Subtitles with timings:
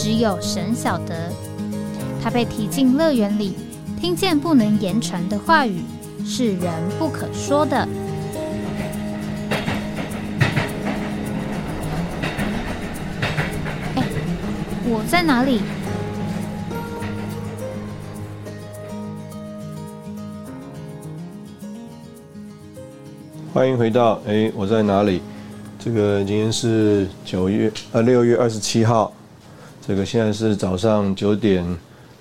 [0.00, 1.32] 只有神晓得，
[2.22, 3.56] 他被提进乐园里，
[4.00, 5.82] 听见不能言传的话语，
[6.24, 7.76] 是人不可说的。
[13.96, 14.04] 哎，
[14.84, 15.62] 我在哪里？
[23.52, 25.20] 欢迎回到哎，我在哪里？
[25.76, 29.12] 这个今天是九月呃六月二十七号。
[29.88, 31.64] 这个现在是早上九点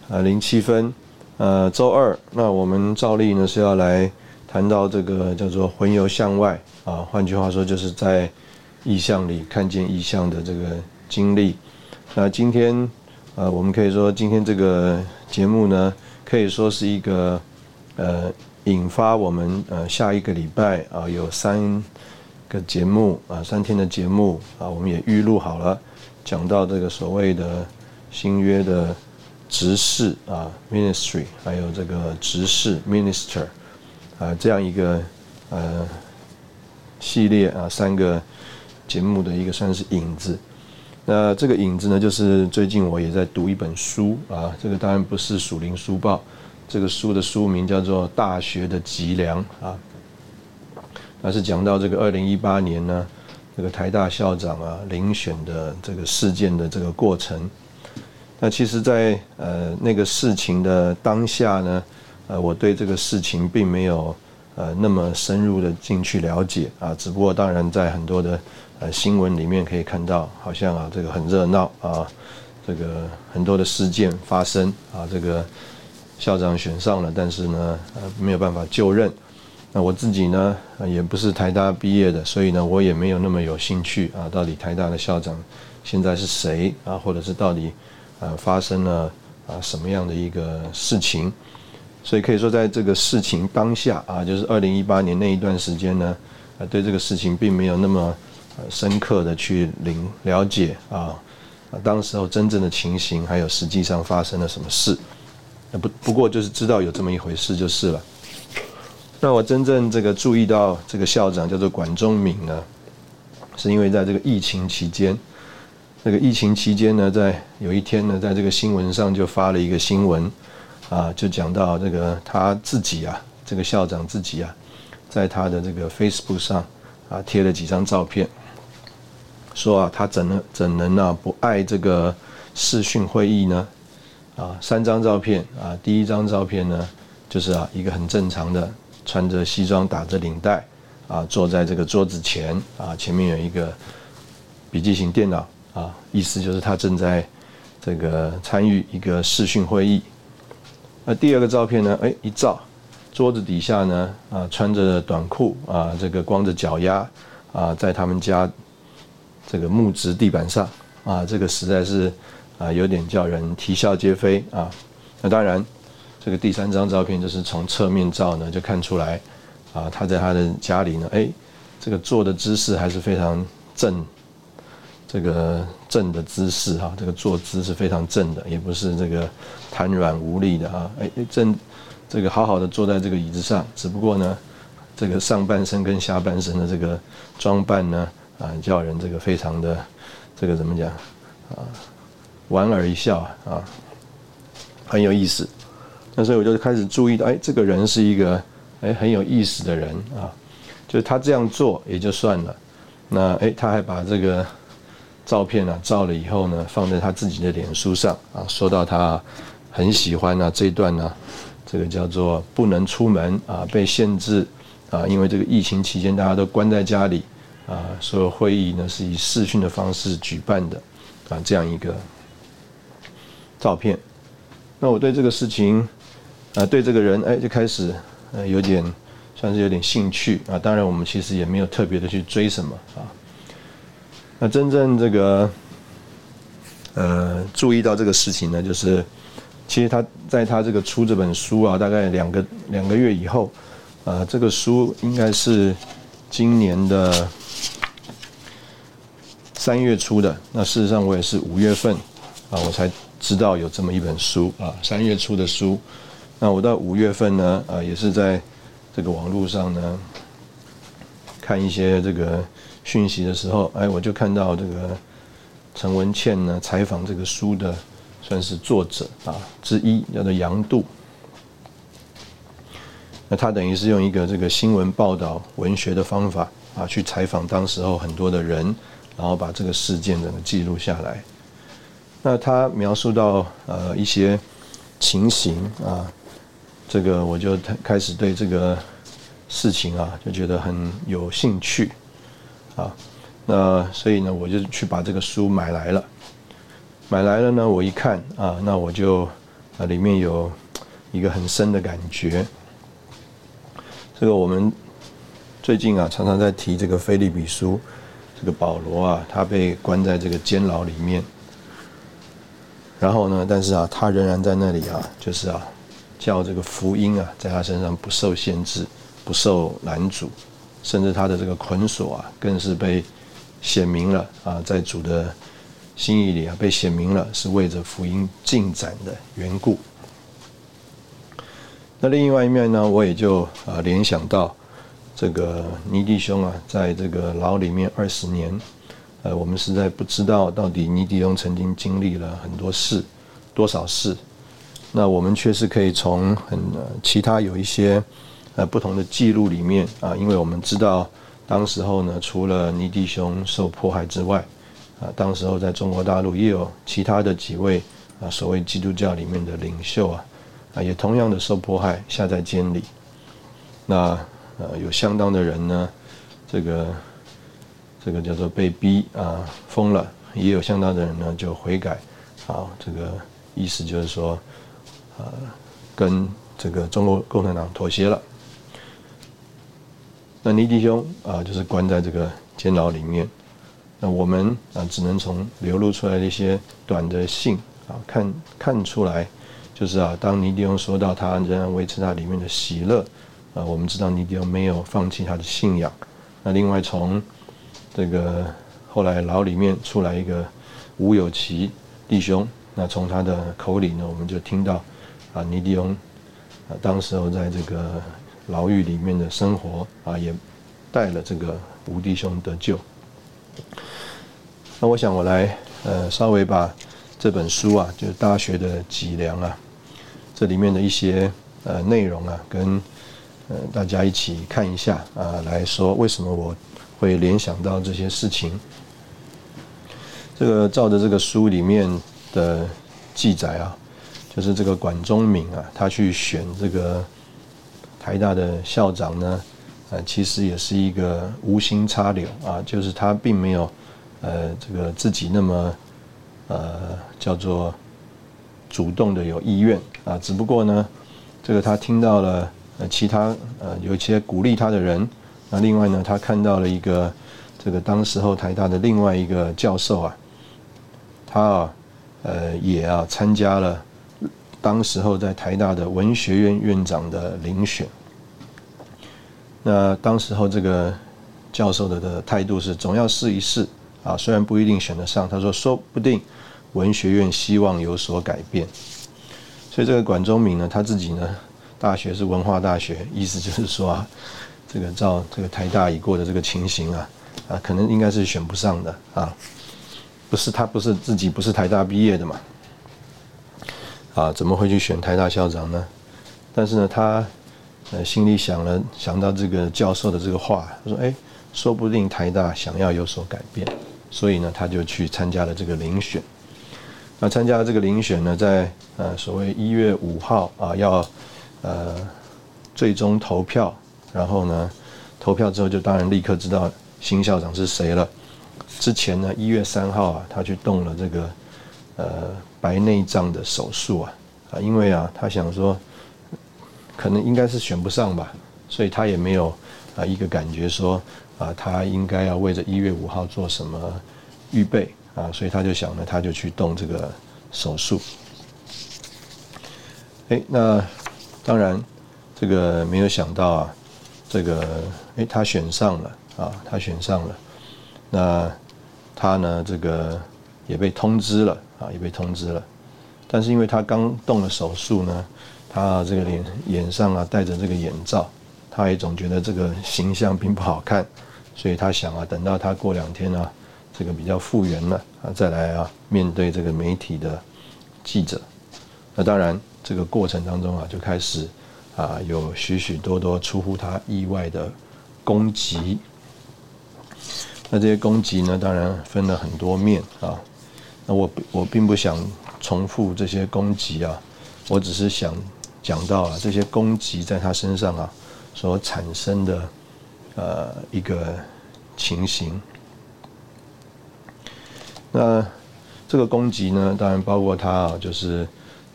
[0.08, 0.94] 啊零七分，
[1.36, 2.18] 呃，周二。
[2.32, 4.10] 那我们照例呢是要来
[4.48, 8.32] 谈到这个叫做“魂游向外”啊，换句话说就是在
[8.86, 10.78] 意象里看见意象的这个
[11.10, 11.58] 经历。
[12.16, 12.90] 那今天
[13.36, 15.94] 呃，我们可以说今天这个节目呢，
[16.24, 17.38] 可以说是一个
[17.98, 18.32] 呃
[18.64, 21.84] 引发我们呃下一个礼拜啊有三
[22.48, 25.78] 个节目啊三天的节目啊，我们也预录好了。
[26.28, 27.66] 讲到这个所谓的
[28.12, 28.94] 新约的
[29.48, 33.46] 执事啊，ministry，还有这个执事 minister
[34.20, 35.02] 啊，这样一个
[35.50, 35.88] 呃
[37.00, 38.22] 系列啊，三个
[38.90, 40.38] 节目的一个算是影子。
[41.06, 46.22] 那这个影子呢，就是最近我也在读一本书啊，这个当然不是属灵书报，
[46.68, 49.80] 这个书的书名叫做《大学的脊梁》啊，
[51.22, 53.08] 那是讲到这个二零一八年呢。
[53.58, 57.50] 这个台大校长啊，遴选的这个事件的这个过程，
[58.40, 61.84] 那其实，在呃那个事情的当下呢，
[62.28, 64.16] 呃，我对这个事情并没有
[64.54, 68.40] 呃那么深入的进去了解啊，只不过当然在很多的
[68.80, 72.08] 呃新闻里面可以看到，好像啊这个很热闹啊，
[72.68, 75.44] 这个很多的事件发生啊，这个
[76.20, 79.12] 校长选上了，但是呢呃没有办法就任。
[79.78, 80.58] 那我自己呢，
[80.88, 84.26] 也不是台大毕业的，所以呢，我也没有那么有兴趣啊。
[84.28, 85.38] 到底台大的校长
[85.84, 86.98] 现在是谁啊？
[86.98, 87.72] 或者是到底
[88.20, 89.12] 啊发生了
[89.46, 91.32] 啊什么样的一个事情？
[92.04, 96.18] 所以可以说，在这个事情当下啊，就是二零一八年那一段时间呢，
[96.58, 98.12] 啊，对这个事情并没有那么
[98.72, 101.14] 深刻的去领了解啊，
[101.70, 104.98] 啊，当时候真正的情形，还有实际上发生了什么事？
[105.70, 108.02] 那不不过就是知道有这么一回事就是了。
[109.20, 112.64] 那我真正这个注意到这个校长叫做管中敏呢，
[113.56, 115.18] 是因为在这个疫情期间，
[116.04, 120.32] 那个疫情期间呢，在有一天呢，在这个新闻上就发了一个新闻，
[120.90, 124.56] 啊，就讲到这个他自己啊，这个校长自己啊，
[125.10, 126.64] 在他的这个 Facebook 上
[127.10, 128.28] 啊贴了几张照片，
[129.56, 132.16] 说啊，他怎能怎能啊不爱这个
[132.54, 133.68] 视讯会议呢？
[134.36, 136.88] 啊，三张照片啊，第一张照片呢，
[137.28, 138.72] 就是啊一个很正常的。
[139.08, 140.64] 穿着西装，打着领带，
[141.08, 143.74] 啊，坐在这个桌子前，啊，前面有一个
[144.70, 147.26] 笔记型电脑，啊，意思就是他正在
[147.82, 150.02] 这个参与一个视讯会议。
[151.06, 151.98] 那第二个照片呢？
[152.02, 152.60] 哎，一照，
[153.14, 157.10] 桌子底下呢，啊，穿着短裤，啊，这个光着脚丫，
[157.54, 158.52] 啊，在他们家
[159.48, 160.70] 这个木质地板上，
[161.06, 162.12] 啊，这个实在是
[162.58, 164.70] 啊，有点叫人啼笑皆非啊。
[165.22, 165.66] 那当然。
[166.28, 169.18] 这个第三张照片就是从侧面照呢，就看出来，
[169.74, 171.26] 啊，他在他的家里呢，哎，
[171.80, 174.06] 这个坐的姿势还是非常正，
[175.08, 179.30] 这个正的姿势哈，这个坐姿是非常正的，也不是这个
[179.72, 181.56] 瘫软无力的啊，哎，正，
[182.10, 184.38] 这个好好的坐在这个椅子上，只不过呢，
[184.98, 187.00] 这个上半身跟下半身的这个
[187.40, 189.78] 装扮呢，啊，叫人这个非常的，
[190.38, 190.90] 这个怎么讲
[191.56, 191.64] 啊，
[192.50, 193.64] 莞尔一笑啊，
[194.86, 195.48] 很有意思。
[196.20, 198.42] 那所以我就开始注意到，哎，这个人是一个
[198.82, 200.34] 哎很有意思的人啊，
[200.88, 202.56] 就是他这样做也就算了，
[203.08, 204.44] 那哎他还把这个
[205.28, 209.22] 照片呢照了以后呢，放在他自己的脸书上啊，说到他
[209.70, 211.14] 很喜欢啊这一段呢，
[211.68, 214.44] 这个叫做不能出门啊，被限制
[214.90, 217.22] 啊，因为这个疫情期间大家都关在家里
[217.68, 220.82] 啊，所有会议呢是以视讯的方式举办的
[221.30, 221.96] 啊，这样一个
[223.60, 223.96] 照片，
[224.80, 225.88] 那我对这个事情。
[226.56, 227.94] 啊，对这个人，哎，就开始，
[228.32, 228.84] 呃，有点，
[229.36, 230.58] 算是有点兴趣啊。
[230.58, 233.06] 当然，我们其实也没有特别的去追什么啊。
[234.40, 235.50] 那真正这个，
[236.96, 239.06] 呃注意到这个事情呢，就是
[239.68, 243.52] 其实他在他这个出这本书啊，大概两个两个月以后，
[244.04, 245.76] 啊，这个书应该是
[246.32, 247.28] 今年的
[249.54, 250.36] 三月出的。
[250.52, 251.94] 那事实上我也是五月份
[252.50, 252.90] 啊，我才
[253.20, 255.80] 知道有这么一本书啊，三月出的书。
[256.40, 258.40] 那我到五月份呢，啊，也是在
[258.96, 260.00] 这个网络上呢
[261.42, 262.46] 看一些这个
[262.84, 264.96] 讯息的时候，哎，我就看到这个
[265.74, 267.74] 陈文茜呢采访这个书的
[268.22, 270.84] 算是作者啊之一，叫做杨度。
[273.28, 276.48] 那他等于是用一个这个新闻报道文学的方法
[276.78, 278.64] 啊，去采访当时候很多的人，
[279.18, 281.24] 然后把这个事件整个记录下来。
[282.22, 284.40] 那他描述到呃一些
[285.00, 286.06] 情形啊。
[286.90, 288.78] 这个我就开始对这个
[289.50, 291.92] 事情啊，就觉得很有兴趣
[292.78, 292.96] 啊。
[293.46, 296.04] 那所以呢，我就去把这个书买来了。
[297.10, 299.24] 买来了呢，我一看啊，那我就
[299.78, 300.50] 啊里面有
[301.12, 302.46] 一个很深的感觉。
[304.20, 304.72] 这个我们
[305.62, 307.80] 最近啊，常常在提这个菲利比书，
[308.40, 311.22] 这个保罗啊，他被关在这个监牢里面。
[313.00, 315.62] 然后呢，但是啊，他仍然在那里啊，就是啊。
[316.20, 318.86] 叫这个福音啊，在他身上不受限制，
[319.24, 320.30] 不受拦阻，
[320.84, 323.04] 甚至他的这个捆锁啊，更是被
[323.62, 325.34] 显明了啊，在主的
[325.96, 329.78] 心意里啊，被显明了，是为着福音进展的缘故。
[332.00, 334.56] 那另外一面呢，我也就啊联想到
[335.16, 338.60] 这个尼弟兄啊，在这个牢里面二十年，
[339.24, 343.04] 呃，我们实在不知道到底尼弟兄曾经经历了很多事，
[343.54, 344.16] 多少事。
[344.94, 346.60] 那我们确实可以从很
[347.04, 348.02] 其他有一些
[348.56, 351.08] 呃不同的记录里面啊，因为我们知道
[351.46, 354.44] 当时候呢，除了尼弟兄受迫害之外，
[355.00, 357.82] 啊，当时候在中国大陆也有其他的几位
[358.22, 360.26] 啊，所谓基督教里面的领袖啊，
[360.76, 362.82] 啊，也同样的受迫害下在监里。
[363.86, 364.18] 那
[364.58, 365.90] 呃，有相当的人呢，
[366.50, 366.88] 这个
[368.04, 372.00] 这个叫做被逼啊疯了，也有相当的人呢就悔改，
[372.48, 373.14] 啊，这个
[373.54, 374.40] 意思就是说。
[375.18, 375.26] 呃，
[375.96, 376.28] 跟
[376.58, 378.22] 这个中国共产党妥协了。
[380.44, 383.28] 那尼弟兄啊，就是关在这个监牢里面。
[384.00, 389.28] 那我们啊，只能从流露出来的一些短的信啊，看看出来，
[389.74, 393.04] 就是啊，当尼弟兄说到他仍然维持他里面的喜乐
[393.56, 395.92] 啊，我们知道尼弟兄没有放弃他的信仰。
[396.44, 397.22] 那另外从
[397.94, 398.46] 这个
[398.88, 400.46] 后来牢里面出来一个
[400.98, 401.72] 吴有奇
[402.08, 404.82] 弟兄，那从他的口里呢，我们就听到。
[405.38, 405.96] 啊，尼迪翁
[406.68, 408.02] 啊，当时候在这个
[408.48, 410.34] 牢狱里面的生活啊，也
[410.92, 411.56] 带了这个
[411.86, 412.80] 吴弟兄得救。
[414.80, 416.74] 那我想我来呃，稍微把
[417.20, 419.56] 这本书啊，就是大学的脊梁啊，
[420.34, 421.32] 这里面的一些
[421.64, 422.82] 呃内容啊，跟
[423.50, 426.56] 呃大家一起看一下啊，来说为什么我
[427.00, 428.60] 会联想到这些事情。
[430.40, 431.88] 这个照着这个书里面
[432.34, 432.68] 的
[433.14, 433.78] 记载啊。
[434.38, 437.04] 就是这个管中敏啊，他去选这个
[438.00, 439.42] 台大的校长呢，
[439.90, 443.68] 呃，其实也是一个无心插柳啊，就是他并没有
[444.22, 445.76] 呃这个自己那么
[446.50, 446.72] 呃
[447.20, 447.74] 叫做
[448.70, 450.88] 主动的有意愿啊，只不过呢，
[451.42, 455.10] 这个他听到了呃其他呃有一些鼓励他的人，
[455.50, 457.12] 那另外呢，他看到了一个
[457.58, 460.16] 这个当时候台大的另外一个教授啊，
[461.26, 461.74] 他啊
[462.22, 463.82] 呃也啊参加了。
[464.68, 467.88] 当时候在台大的文学院院长的遴选，
[469.64, 470.94] 那当时候这个
[471.54, 473.66] 教授的的态度是总要试一试
[474.04, 476.22] 啊，虽然不一定选得上，他说说不定
[476.74, 478.68] 文学院希望有所改变。
[479.72, 481.34] 所以这个管中敏呢，他自己呢，
[481.80, 484.06] 大学是文化大学，意思就是说啊，
[484.68, 487.10] 这个照这个台大已过的这个情形啊，
[487.48, 489.34] 啊，可能应该是选不上的啊，
[490.30, 492.38] 不是他不是自己不是台大毕业的嘛。
[494.18, 495.86] 啊，怎么会去选台大校长呢？
[496.52, 497.24] 但是呢，他
[497.92, 501.14] 呃心里想了，想到这个教授的这个话，他说：“哎，
[501.54, 503.68] 说不定台大想要有所改变，
[504.10, 506.20] 所以呢，他就去参加了这个遴选。
[507.20, 511.08] 那参加了这个遴选呢，在呃所谓一月五号啊，要
[511.62, 511.96] 呃
[512.74, 513.72] 最终投票，
[514.12, 514.72] 然后呢
[515.20, 518.10] 投票之后就当然立刻知道新校长是谁了。
[518.80, 521.30] 之前呢，一月三号啊，他去动了这个
[521.98, 522.06] 呃。”
[522.60, 524.14] 白内障的手术啊，
[524.52, 525.78] 啊，因为啊，他想说，
[526.96, 528.34] 可能应该是选不上吧，
[528.68, 529.54] 所以他也没有
[529.96, 531.02] 啊一个感觉说
[531.38, 534.02] 啊，他应该要为着一月五号做什么
[534.52, 537.12] 预备啊，所以他就想呢，他就去动这个
[537.52, 538.02] 手术。
[540.30, 540.84] 哎，那
[541.46, 541.82] 当然
[542.36, 543.74] 这个没有想到啊，
[544.30, 544.84] 这个
[545.16, 547.36] 哎他选上了啊，他选上了，
[548.10, 548.52] 那
[549.16, 550.20] 他呢这个
[550.68, 552.64] 也被通知了啊，也被通知了，
[553.28, 555.26] 但是因为他刚动了手术呢，
[555.70, 558.30] 他这个脸眼上啊戴着这个眼罩，
[558.70, 561.06] 他也总觉得这个形象并不好看，
[561.56, 563.50] 所以他想啊，等到他过两天呢，
[563.98, 567.42] 这个比较复原了啊，再来啊面对这个媒体的
[568.04, 568.42] 记者，
[569.16, 569.60] 那当然。
[569.84, 571.48] 这个过程当中啊，就开始
[571.96, 574.70] 啊有许许多多出乎他意外的
[575.24, 575.98] 攻击。
[577.70, 580.38] 那这些攻击呢，当然分了很多面啊。
[581.08, 582.16] 那我我并不想
[582.62, 584.22] 重复这些攻击啊，
[584.70, 585.34] 我只是想
[585.82, 588.08] 讲到啊这些攻击在他身上啊
[588.54, 589.70] 所产生的
[590.36, 591.34] 呃一个
[591.96, 592.62] 情形。
[595.12, 595.44] 那
[596.08, 598.48] 这个攻击呢，当然包括他啊，就是。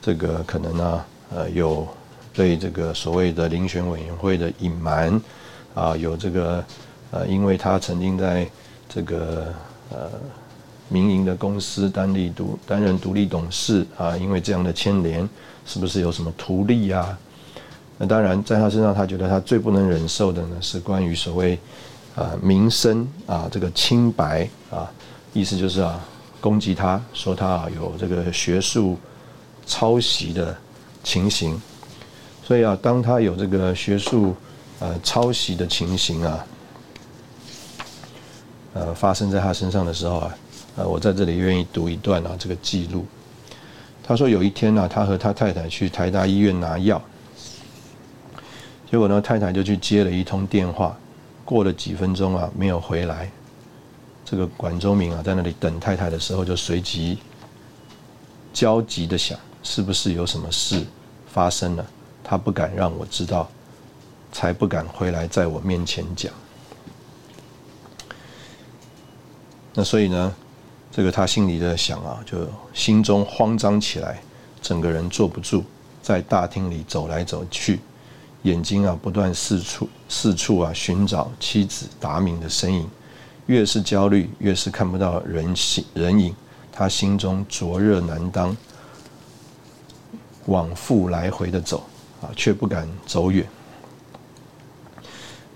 [0.04, 1.87] 这个可能呢，呃，有
[2.35, 5.23] 对这个所谓的遴选委员会的隐瞒，
[5.76, 6.64] 啊，有这个
[7.12, 8.45] 呃，因为他曾经在
[8.88, 9.54] 这个
[9.90, 10.11] 呃
[10.92, 15.26] 民营的公司担任独担任独立董事啊，因为这样的牵连，
[15.64, 17.18] 是不是有什么图利啊？
[17.96, 21.58] 那当然，在他身上，他觉得他最不能忍受的呢，是关于所谓
[22.14, 24.90] 啊名声啊这个清白啊，
[25.32, 25.99] 意思就是啊
[26.40, 28.99] 攻击他说他啊有这个学术。
[29.64, 30.56] 抄袭的
[31.04, 31.56] 情形，
[32.44, 34.34] 所以啊，当他有这个学术
[34.80, 36.44] 呃抄袭的情形啊，
[38.75, 40.34] 呃发生在他身上的时候啊，
[40.76, 43.05] 呃，我在这里愿意读一段啊这个记录。
[44.02, 47.00] 他说有一天呢，他和他太太去台大医院拿药，
[48.91, 50.99] 结果呢，太太就去接了一通电话，
[51.45, 53.31] 过了几分钟啊，没有回来。
[54.25, 57.19] 这个管中明啊，在那里等太太的时候，就随即
[58.52, 59.38] 焦急的想。
[59.64, 60.85] 是不是有什么事
[61.33, 61.87] 发生了？
[62.25, 63.49] 他不敢让我知道，
[64.33, 66.33] 才不敢回来在我面前讲。
[69.73, 70.35] 那所以呢，
[70.92, 74.22] 这个他心里在想啊，就心中慌张起来，
[74.61, 75.64] 整个人坐不住，
[76.02, 77.80] 在大厅里走来走去，
[78.42, 82.87] 眼睛啊不断四处四处啊寻找妻子达敏的身影。
[83.46, 86.34] 越是焦虑，越是看不到人形人影，
[86.70, 88.56] 他心中灼热难当。
[90.46, 91.84] 往复来回的走，
[92.20, 93.46] 啊，却不敢走远。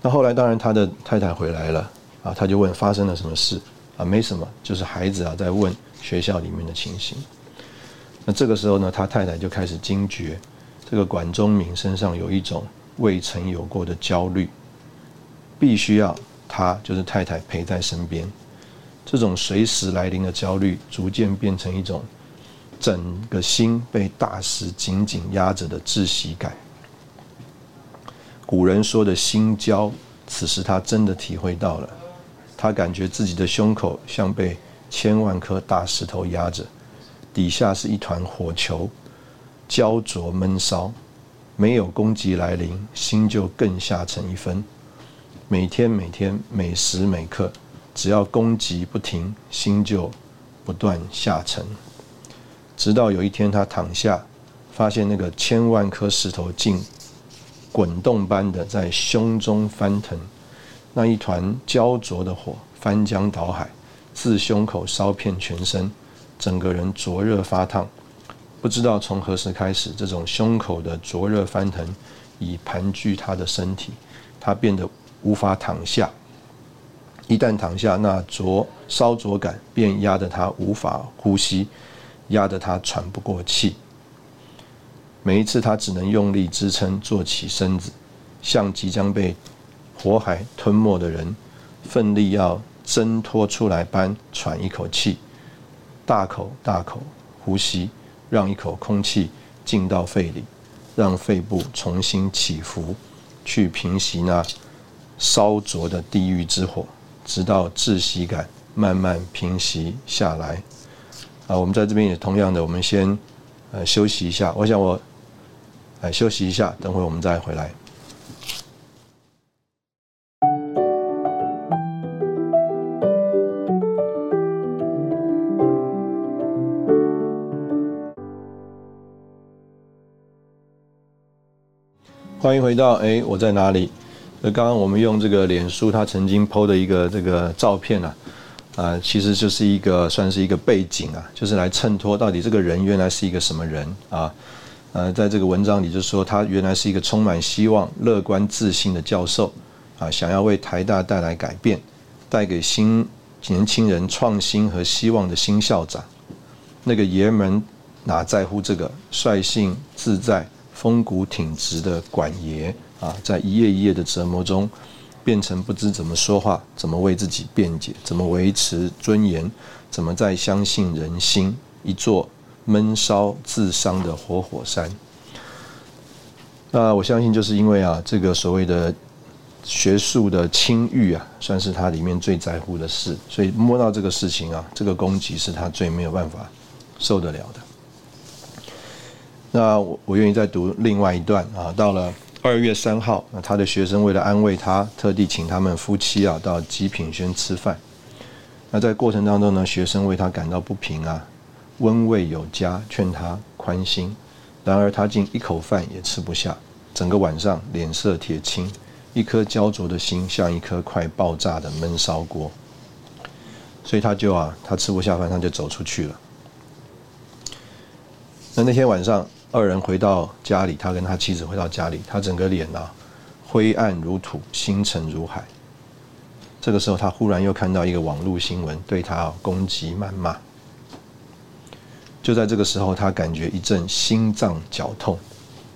[0.01, 1.91] 那后来，当然他的太太回来了，
[2.23, 3.59] 啊，他就问发生了什么事，
[3.97, 7.17] 啊，没什么，就是孩子啊在问学校里面的情形。
[8.25, 10.39] 那这个时候呢，他太太就开始惊觉，
[10.89, 12.65] 这个管中敏身上有一种
[12.97, 14.47] 未曾有过的焦虑，
[15.59, 16.15] 必须要
[16.47, 18.31] 他就是太太陪在身边。
[19.05, 22.03] 这种随时来临的焦虑，逐渐变成一种。
[22.79, 26.55] 整个心被大石紧紧压着的窒息感。
[28.45, 29.91] 古人说的心焦，
[30.27, 31.89] 此时他真的体会到了。
[32.57, 34.57] 他感觉自己的胸口像被
[34.89, 36.65] 千万颗大石头压着，
[37.33, 38.89] 底下是一团火球，
[39.67, 40.91] 焦灼闷烧。
[41.59, 44.63] 没有攻击来临，心就更下沉一分。
[45.47, 47.51] 每天每天每时每刻，
[47.95, 50.11] 只要攻击不停，心就
[50.63, 51.65] 不断下沉。
[52.75, 54.23] 直到有一天，他躺下，
[54.71, 56.79] 发现那个千万颗石头竟
[57.71, 60.15] 滚动般的在胸中翻腾，
[60.97, 63.69] 那一团焦灼的火翻江倒海，
[64.15, 65.91] 自胸口烧遍全身，
[66.39, 67.87] 整个人灼热发烫。
[68.63, 71.87] 不知道从何时开始，这种胸口的灼热翻腾
[72.39, 73.93] 已盘踞他的身体，
[74.39, 74.89] 他变得
[75.21, 76.09] 无法躺下。
[77.27, 81.67] 一旦躺下，那灼烧灼感便压得他无法呼吸。
[82.29, 83.75] 压得他喘不过气。
[85.21, 87.91] 每一次，他只能用力支撑，坐起身子，
[88.41, 89.35] 像即将被
[90.01, 91.35] 火海吞没的人，
[91.83, 95.17] 奋力要挣脱出来般喘一口气，
[96.05, 97.01] 大口大口
[97.43, 97.89] 呼吸，
[98.29, 99.29] 让一口空气
[99.65, 100.43] 进到肺里，
[100.95, 102.95] 让肺部重新起伏，
[103.43, 104.45] 去平息那
[105.17, 106.85] 烧灼的地狱之火，
[107.25, 110.61] 直到窒息感慢慢平息下来。
[111.47, 113.17] 啊，我们在这边也同样的，我们先
[113.71, 114.53] 呃休息一下。
[114.55, 114.99] 我想我
[116.01, 117.71] 来休息一下，等会我们再回来。
[132.47, 133.91] 欢迎回到哎，我在哪里？
[134.39, 138.15] 那刚刚我们用这个脸书他曾经 PO 的一个这个照片啊。
[138.77, 144.33] 啊，其实就是一个算是一个背景啊，就是来衬托到底这个人原来是一个什么人啊。
[144.93, 149.51] 呃，在这个文章里就说他原来是一个充满希望、乐观、自信的教授
[149.99, 151.77] 啊，想要为台大带来改变，
[152.29, 153.05] 带给新
[153.47, 156.01] 年轻人创新和希望的新校长。
[156.85, 157.61] 那个爷们
[158.05, 160.47] 哪在乎这个率性自在、
[160.79, 164.69] 风骨挺直的管爷啊，在一页一页的折磨中。
[165.25, 169.51] 变成不知怎么说话，怎么为自己辩解，怎么维持尊严，
[169.91, 171.53] 怎么再相信人心？
[171.83, 172.29] 一座
[172.63, 174.89] 闷烧自伤的活火山。
[176.71, 178.93] 那我相信，就是因为啊，这个所谓的
[179.65, 186.49] 学术的清誉啊，算是他里面最在乎的事，所以摸到这个事情啊，这个攻击是他最没有办法
[186.99, 187.66] 受得了的。
[189.51, 192.13] 那我我愿意再读另外一段啊，到了。
[192.43, 197.77] 二月三号，那他的学生为了安慰他，特地请他们夫妻啊到极品轩吃饭。
[198.71, 201.25] 那在过程当中呢，学生为他感到不平啊，
[201.79, 204.15] 温味有加，劝他宽心。
[204.63, 206.55] 然而他竟一口饭也吃不下，
[206.93, 208.71] 整个晚上脸色铁青，
[209.13, 212.49] 一颗焦灼的心像一颗快爆炸的闷烧锅。
[213.83, 216.19] 所以他就啊，他吃不下饭，他就走出去了。
[218.55, 219.27] 那那天晚上。
[219.51, 222.91] 二人回到家里，他跟他妻子回到家里，他整个脸啊
[223.47, 225.43] 灰暗如土，星辰如海。
[226.59, 230.35] 这个时候，他忽然又看到一个网络新闻，对他攻击谩骂。
[232.21, 235.17] 就在这个时候，他感觉一阵心脏绞痛，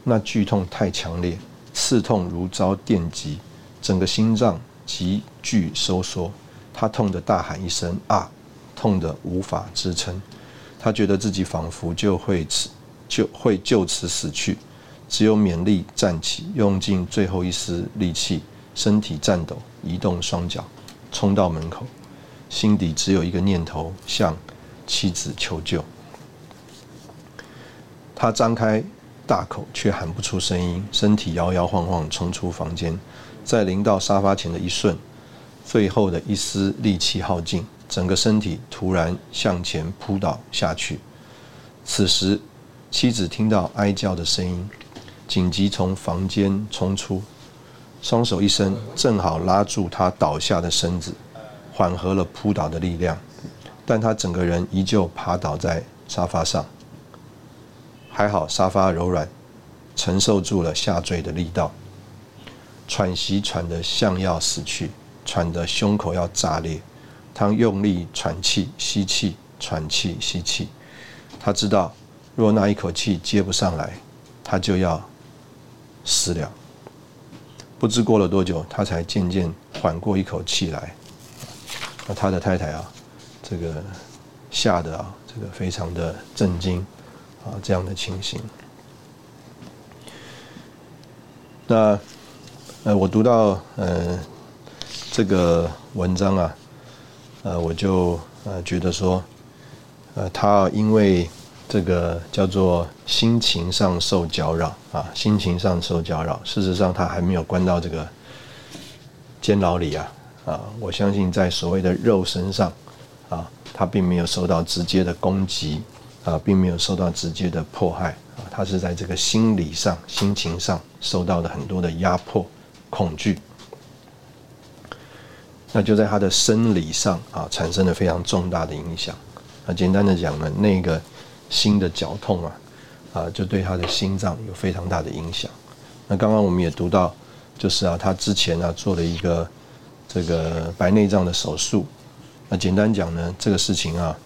[0.03, 1.37] 那剧痛太强烈，
[1.73, 3.39] 刺痛如遭电击，
[3.81, 6.29] 整个心脏急剧收缩。
[6.73, 8.29] 他痛得大喊一声啊，
[8.75, 10.21] 痛得无法支撑。
[10.77, 12.69] 他觉得自己仿佛就会死。
[13.11, 14.57] 就会就此死去，
[15.09, 18.41] 只有勉力站起，用尽最后一丝力气，
[18.73, 20.65] 身体颤抖，移动双脚，
[21.11, 21.85] 冲到门口，
[22.49, 24.37] 心底只有一个念头：向
[24.87, 25.83] 妻子求救。
[28.15, 28.81] 他张开
[29.27, 32.97] 大口，却喊不出声音，身体摇摇晃晃冲出房间，
[33.43, 34.97] 在临到沙发前的一瞬，
[35.65, 40.97] 最后的一丝力气耗尽，整个身体突然向前扑倒下去。
[41.83, 42.39] 此时。
[42.91, 44.69] 妻子听到哀叫的声音，
[45.25, 47.23] 紧急从房间冲出，
[48.01, 51.13] 双手一伸，正好拉住他倒下的身子，
[51.73, 53.17] 缓和了扑倒的力量。
[53.85, 56.65] 但他整个人依旧趴倒在沙发上。
[58.09, 59.27] 还好沙发柔软，
[59.95, 61.71] 承受住了下坠的力道。
[62.89, 64.91] 喘息喘得像要死去，
[65.25, 66.81] 喘得胸口要炸裂。
[67.33, 70.67] 他用力喘气、吸气、喘气、吸气。
[71.39, 71.93] 他知道。
[72.35, 73.93] 若那一口气接不上来，
[74.43, 75.01] 他就要
[76.05, 76.49] 死了。
[77.77, 80.95] 不知过了多久，他才渐渐缓过一口气来。
[82.07, 82.89] 那他的太太啊，
[83.43, 83.83] 这个
[84.49, 86.79] 吓得啊，这个非常的震惊
[87.43, 88.39] 啊，这样的情形。
[91.67, 91.99] 那
[92.85, 94.17] 呃，我读到呃
[95.11, 96.55] 这个文章啊，
[97.43, 99.21] 呃，我就呃觉得说，
[100.15, 101.29] 呃，他因为。
[101.71, 106.37] 这个叫做心情上受搅扰啊，心情上受搅扰。
[106.43, 108.05] 事实上，他还没有关到这个
[109.41, 110.11] 监牢里啊
[110.45, 110.59] 啊！
[110.81, 112.69] 我相信，在所谓的肉身上
[113.29, 115.81] 啊，他并没有受到直接的攻击
[116.25, 122.45] 啊，并没有受到直接的迫害啊，他是在这个心理上、心情上受到了很多的压迫、
[122.89, 123.39] 恐惧。
[125.71, 129.15] 那就在他的生理上啊，产生了非常重大的影响。
[129.65, 131.01] 那简单的讲呢，那个。
[131.51, 132.51] 心的绞痛啊，
[133.13, 135.51] 啊，就对他的心脏有非常大的影响。
[136.07, 137.13] 那刚刚我们也读到，
[137.57, 139.47] 就是啊，他之前呢做了一个
[140.07, 141.85] 这个白内障的手术。
[142.47, 144.17] 那简单讲呢，这个事情啊，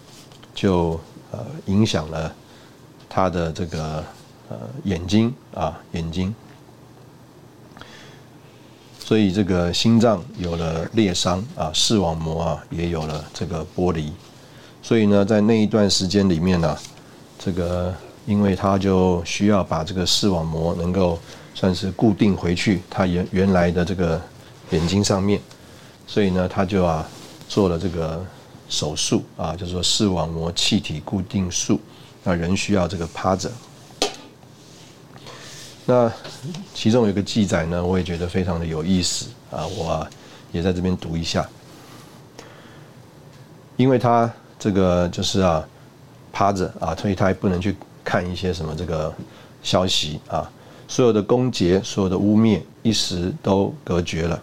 [0.54, 1.00] 就
[1.32, 2.32] 呃影响了
[3.10, 4.04] 他的这个
[4.50, 6.34] 呃眼睛啊眼睛，
[9.00, 14.14] 所以这个心脏有了裂伤啊，视网膜啊也有了这个剥离。
[14.84, 16.78] 所以呢，在那一段时间里面呢。
[17.46, 17.94] 这个，
[18.26, 21.20] 因为他就需要把这个视网膜能够
[21.54, 24.20] 算是固定回去，他原原来的这个
[24.72, 25.40] 眼睛上面，
[26.08, 27.08] 所以呢，他就啊
[27.48, 28.26] 做了这个
[28.68, 31.80] 手术啊，叫做视网膜气体固定术。
[32.24, 33.52] 那人需要这个趴着。
[35.86, 36.12] 那
[36.74, 40.08] 其中有一个记载呢，我也觉得非常的有意思啊，我
[40.52, 41.48] 也在这边读一下，
[43.78, 44.28] 因为他
[44.58, 45.64] 这个就是啊。
[46.36, 49.14] 趴着啊，所以他也不能去看一些什么这个
[49.64, 50.52] 消息啊。
[50.86, 54.38] 所有的攻讦、所有的污蔑，一时都隔绝了。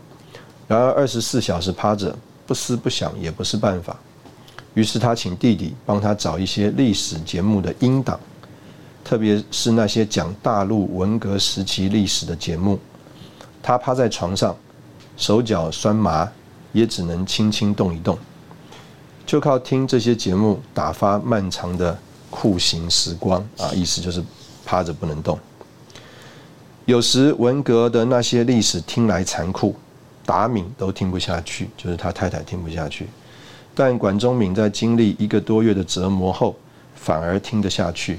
[0.67, 3.95] 然而二十四小时趴着，不思不想也不是办法。
[4.73, 8.19] 于是他请弟弟帮他找一些历史节目的音档，
[9.05, 12.79] 特别是那些讲大陆文革时期历史的节目。
[13.63, 14.57] 他趴在床上，
[15.19, 16.27] 手脚酸麻，
[16.73, 18.19] 也只能轻轻动一动，
[19.25, 21.99] 就靠听这些节目打发漫长的
[22.31, 23.71] 酷刑时光啊！
[23.75, 24.23] 意思就是
[24.65, 25.39] 趴着不能动。
[26.85, 29.75] 有时文革的那些历史听来残酷，
[30.27, 33.07] 达敏都听不下去，就是他太太听不下去。
[33.75, 36.57] 但管中敏在经历一个多月的折磨后，
[36.95, 38.19] 反而听得下去，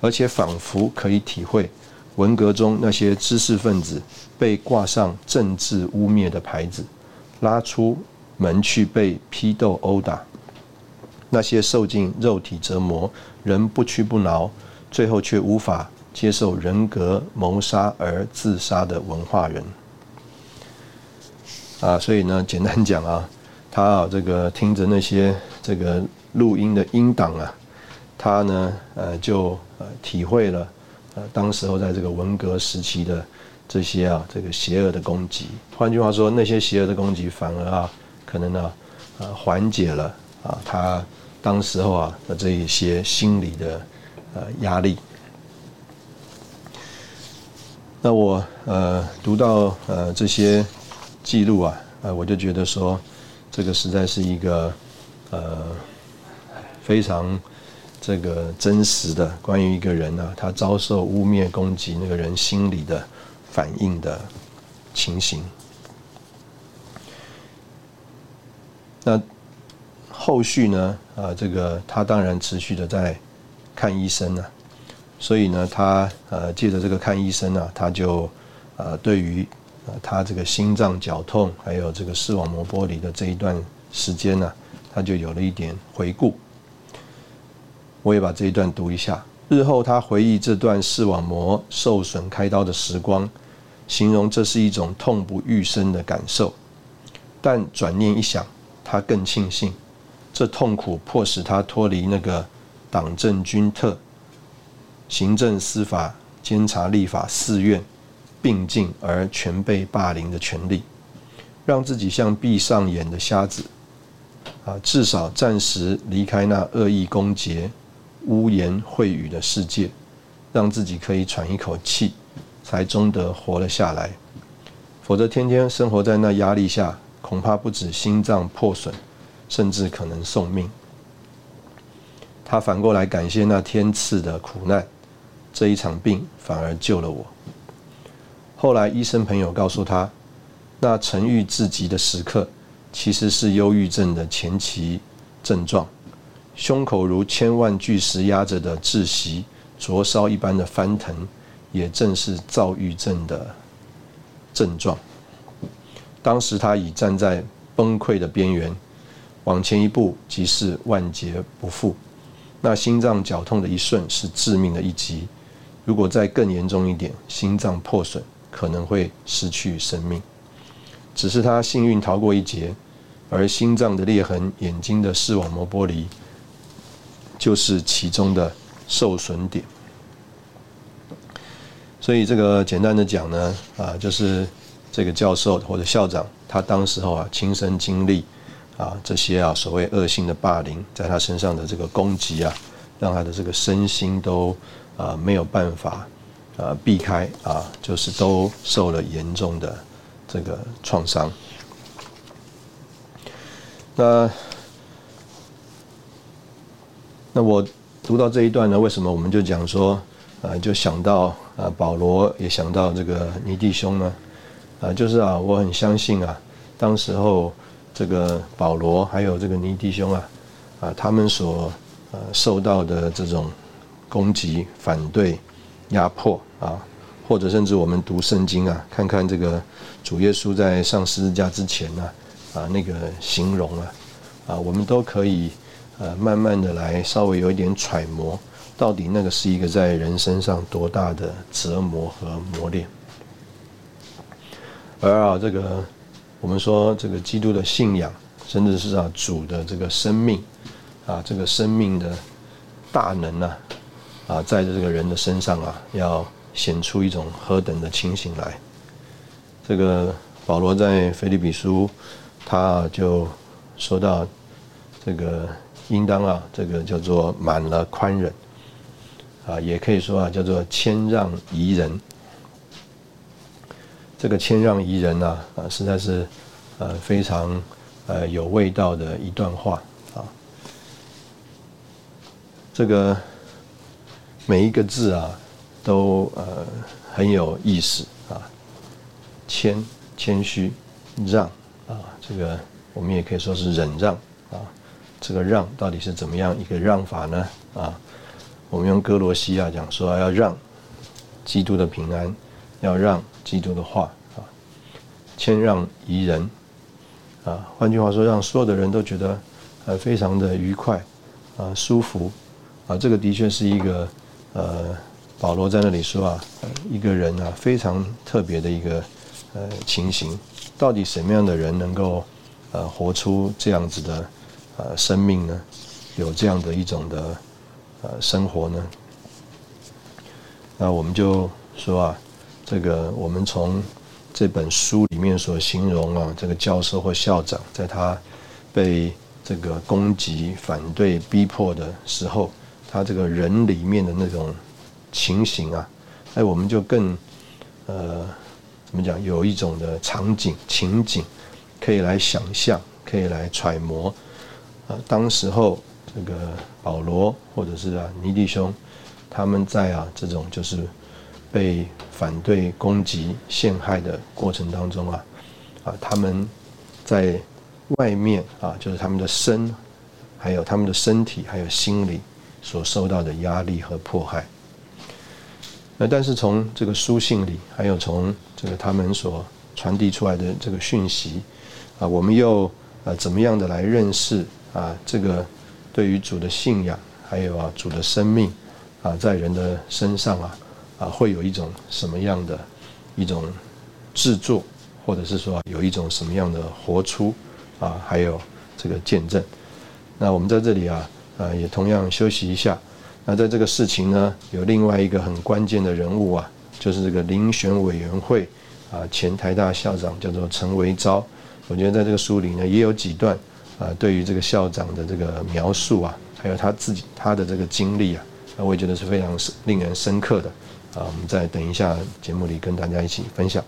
[0.00, 1.68] 而且仿佛可以体会
[2.16, 4.00] 文革中那些知识分子
[4.38, 6.84] 被挂上政治污蔑的牌子，
[7.40, 7.96] 拉出
[8.36, 10.22] 门去被批斗殴打，
[11.32, 13.10] 那些受尽肉体折磨
[13.42, 14.50] 仍不屈不挠，
[14.90, 15.88] 最后却无法。
[16.14, 19.64] 接受人格谋杀而自杀的文化人
[21.80, 23.26] 啊，所以呢，简单讲啊，
[23.70, 26.02] 他啊这个听着那些这个
[26.34, 27.54] 录音的音档啊，
[28.18, 30.68] 他呢呃就呃体会了
[31.14, 33.24] 呃当时候在这个文革时期的
[33.66, 35.46] 这些啊这个邪恶的攻击。
[35.74, 37.90] 换句话说，那些邪恶的攻击反而啊
[38.26, 38.72] 可能呢
[39.18, 41.02] 呃缓解了啊他
[41.42, 43.86] 当时候啊的这一些心理的
[44.34, 44.96] 呃压力。
[48.00, 50.64] 那我呃读到呃这些
[51.22, 52.98] 记录啊，呃我就觉得说，
[53.50, 54.72] 这个实在是一个
[55.30, 55.66] 呃
[56.82, 57.38] 非常
[58.00, 63.06] 这个真实的关于一个人呢，他遭受污蔑攻击那个人心理的
[63.50, 64.20] 反应的
[64.94, 65.44] 情形。
[69.04, 69.20] 那
[70.24, 73.18] 后续呢，啊这个他当然持续的在
[73.74, 74.44] 看医生呢。
[75.18, 78.30] 所以呢，他呃借着这个看医生呢，他就
[78.76, 79.44] 呃对于
[79.88, 84.52] 呃他这个心脏绞痛，还有这个视网膜剥离的这一段时间呢，
[84.94, 86.36] 他就有了一点回顾。
[88.04, 89.20] 我也把这一段读一下。
[89.48, 93.28] 日后他回忆这段视网膜受损开刀的时光，
[93.88, 96.54] 形容这是一种痛不欲生的感受。
[97.40, 98.46] 但转念一想，
[98.84, 99.72] 他更庆幸，
[100.32, 102.46] 这痛苦迫使他脱离那个
[102.90, 103.96] 党政军特。
[105.08, 107.84] 行政、司法、监察、立法四院
[108.40, 110.82] 并进而全被霸凌的权利，
[111.66, 113.62] 让自己像闭上眼的瞎子，
[114.64, 117.68] 啊，至少暂时离开那恶意攻讦、
[118.26, 119.90] 污言秽语的世界，
[120.50, 122.14] 让自己可以喘一口气，
[122.64, 124.10] 才终得活了下来。
[125.02, 128.94] 否则，天天生活在那压力下，恐怕不止心脏破损，
[129.52, 130.66] 甚至可能送命。
[132.42, 134.82] 他反过来感谢那天赐的苦难。
[135.52, 137.26] 这一场病反而救了我。
[138.56, 140.08] 后来医生朋友告诉他，
[140.80, 142.48] 那沉郁至极的时刻，
[142.94, 144.98] 其实是忧郁症的前期
[145.42, 145.86] 症状。
[146.56, 149.44] 胸口如千万巨石压着的窒息、
[149.78, 151.14] 灼烧一般的翻腾，
[151.72, 153.54] 也正是躁郁症的
[154.54, 154.96] 症状。
[156.22, 157.44] 当时他已站在
[157.76, 158.74] 崩溃的边缘，
[159.44, 161.94] 往前一步即是万劫不复。
[162.60, 165.26] 那心脏绞痛的一瞬，是致命的一击。
[165.84, 170.22] 如果再更严重一点，心脏破损可能会失去生命。
[171.14, 172.72] 只是他幸运逃过一劫，
[173.28, 176.06] 而心脏的裂痕、眼睛的视网膜剥离，
[177.36, 178.52] 就是其中的
[178.86, 179.64] 受损点。
[182.00, 184.46] 所以这个简单的讲呢，啊，就是
[184.92, 188.24] 这个教授或者校长，他当时候啊亲身经历
[188.76, 192.54] 啊这些啊所谓恶性的霸凌，在他身上的这个攻击啊，
[192.98, 194.56] 让他的这个身心都。
[194.98, 196.06] 啊，没有办法，
[196.58, 199.74] 啊，避开啊，就是都受了严重的
[200.28, 201.32] 这个创伤。
[203.96, 204.30] 那
[207.32, 207.66] 那我
[208.02, 210.00] 读到这一段呢，为什么我们就讲说，
[210.42, 214.14] 啊，就想到啊，保罗也想到这个尼弟兄呢？
[214.82, 216.38] 啊，就是啊，我很相信啊，
[216.76, 217.50] 当时候
[217.94, 220.28] 这个保罗还有这个尼弟兄啊，
[220.80, 221.72] 啊，他们所
[222.12, 223.50] 呃受到的这种。
[224.12, 225.38] 攻击、反对、
[225.88, 226.78] 压迫啊，
[227.26, 229.58] 或者甚至我们读圣经啊，看看这个
[230.04, 232.10] 主耶稣在上十字架之前呢，
[232.52, 233.92] 啊，那个形容啊，
[234.48, 235.50] 啊，我们都可以
[235.98, 238.38] 呃慢慢的来稍微有一点揣摩，
[238.76, 242.86] 到底那个是一个在人身上多大的折磨和磨练。
[245.00, 245.82] 而啊，这个
[246.42, 248.12] 我们说这个基督的信仰，
[248.48, 250.42] 甚至是啊主的这个生命
[251.06, 252.12] 啊，这个生命的
[252.90, 253.50] 大能呢。
[254.26, 258.58] 啊，在这个人的身上啊，要显出一种何等的情形来。
[259.66, 260.14] 这个
[260.46, 261.88] 保罗在腓立比书，
[262.44, 263.28] 他就
[263.76, 264.26] 说到
[265.04, 265.48] 这个
[265.88, 268.32] 应当啊，这个叫做满了宽忍，
[269.46, 272.00] 啊，也可以说啊，叫做谦让宜人。
[274.22, 276.24] 这个谦让宜人呢，啊，实在是
[276.78, 277.60] 呃非常
[278.06, 279.82] 呃有味道的一段话
[280.14, 280.22] 啊。
[282.72, 283.16] 这个
[284.46, 285.28] 每一个字啊，
[285.82, 286.64] 都呃
[287.12, 288.38] 很有意思啊。
[289.48, 289.84] 谦
[290.16, 290.72] 谦虚，
[291.26, 291.46] 让
[291.88, 292.56] 啊，这个
[292.94, 294.14] 我们也可以说是忍让
[294.52, 294.62] 啊。
[295.20, 297.48] 这个让到底是怎么样一个让法呢？
[297.74, 297.92] 啊，
[298.70, 300.56] 我们用哥罗西亚讲说要让
[301.44, 302.32] 基督的平安，
[302.82, 304.44] 要让基督的话啊，
[305.36, 306.50] 谦让宜人
[307.44, 307.66] 啊。
[307.78, 309.40] 换句话说，让所有的人都觉得
[309.86, 311.02] 呃非常的愉快
[311.56, 312.30] 啊，舒服
[312.86, 312.96] 啊。
[312.96, 314.08] 这个的确是一个
[314.52, 314.96] 呃，
[315.40, 316.40] 保罗在那里说啊，
[316.90, 319.02] 一个人啊非常特别的一个。
[319.54, 320.38] 呃，情形
[320.78, 322.24] 到底什么样的人能够
[322.70, 324.30] 呃活出这样子的
[324.78, 325.60] 呃生命呢？
[326.16, 327.36] 有这样的一种的
[328.00, 328.82] 呃生活呢？
[330.78, 332.18] 那我们就说啊，
[332.72, 333.82] 这个我们从
[334.32, 338.18] 这本书里面所形容啊，这个教授或校长在他
[338.72, 339.12] 被
[339.44, 342.50] 这个攻击、反对、逼迫的时候，
[342.90, 344.54] 他这个人里面的那种
[345.12, 345.86] 情形啊，
[346.32, 347.14] 哎，我们就更
[347.84, 348.26] 呃。
[348.86, 349.22] 怎么讲？
[349.22, 351.22] 有一种的场景情景，
[351.78, 354.08] 可以来想象，可以来揣摩。
[354.88, 355.78] 啊，当时候
[356.14, 358.72] 这个保罗或者是啊尼弟兄，
[359.28, 360.86] 他们在啊这种就是
[361.52, 365.24] 被反对、攻击、陷害的过程当中啊，
[365.84, 366.48] 啊他们
[367.04, 367.38] 在
[367.98, 369.72] 外面啊，就是他们的身，
[370.38, 372.20] 还有他们的身体，还有心理
[372.62, 374.46] 所受到的压力和迫害。
[375.98, 379.44] 那但是从这个书信里，还有从这个他们所
[379.76, 381.42] 传递出来的这个讯息，
[381.98, 382.70] 啊，我们又
[383.04, 385.44] 啊怎么样的来认识啊这个
[385.92, 388.52] 对于主的信仰，还有啊主的生命
[389.02, 390.56] 啊在人的身上啊
[391.02, 392.56] 啊会有一种什么样的
[393.16, 393.44] 一种
[394.14, 394.62] 制作，
[395.04, 397.34] 或者是说有一种什么样的活出
[397.80, 398.40] 啊，还有
[398.76, 399.42] 这个见证。
[400.18, 402.78] 那我们在这里啊啊也同样休息一下。
[403.24, 408.48] 那在这个事情呢，有另外一个很关键的人物啊，就是这个遴选委员会
[408.92, 411.24] 啊前台大校长叫做陈维昭。
[411.68, 413.36] 我觉得在这个书里呢，也有几段
[413.78, 418.22] 啊对于这个校长的这个描述啊，还有他自己他的这个经历啊，
[418.58, 420.50] 我也觉得是非常令人深刻的
[420.94, 421.04] 啊。
[421.06, 423.62] 我们再等一下节目里跟大家一起分享。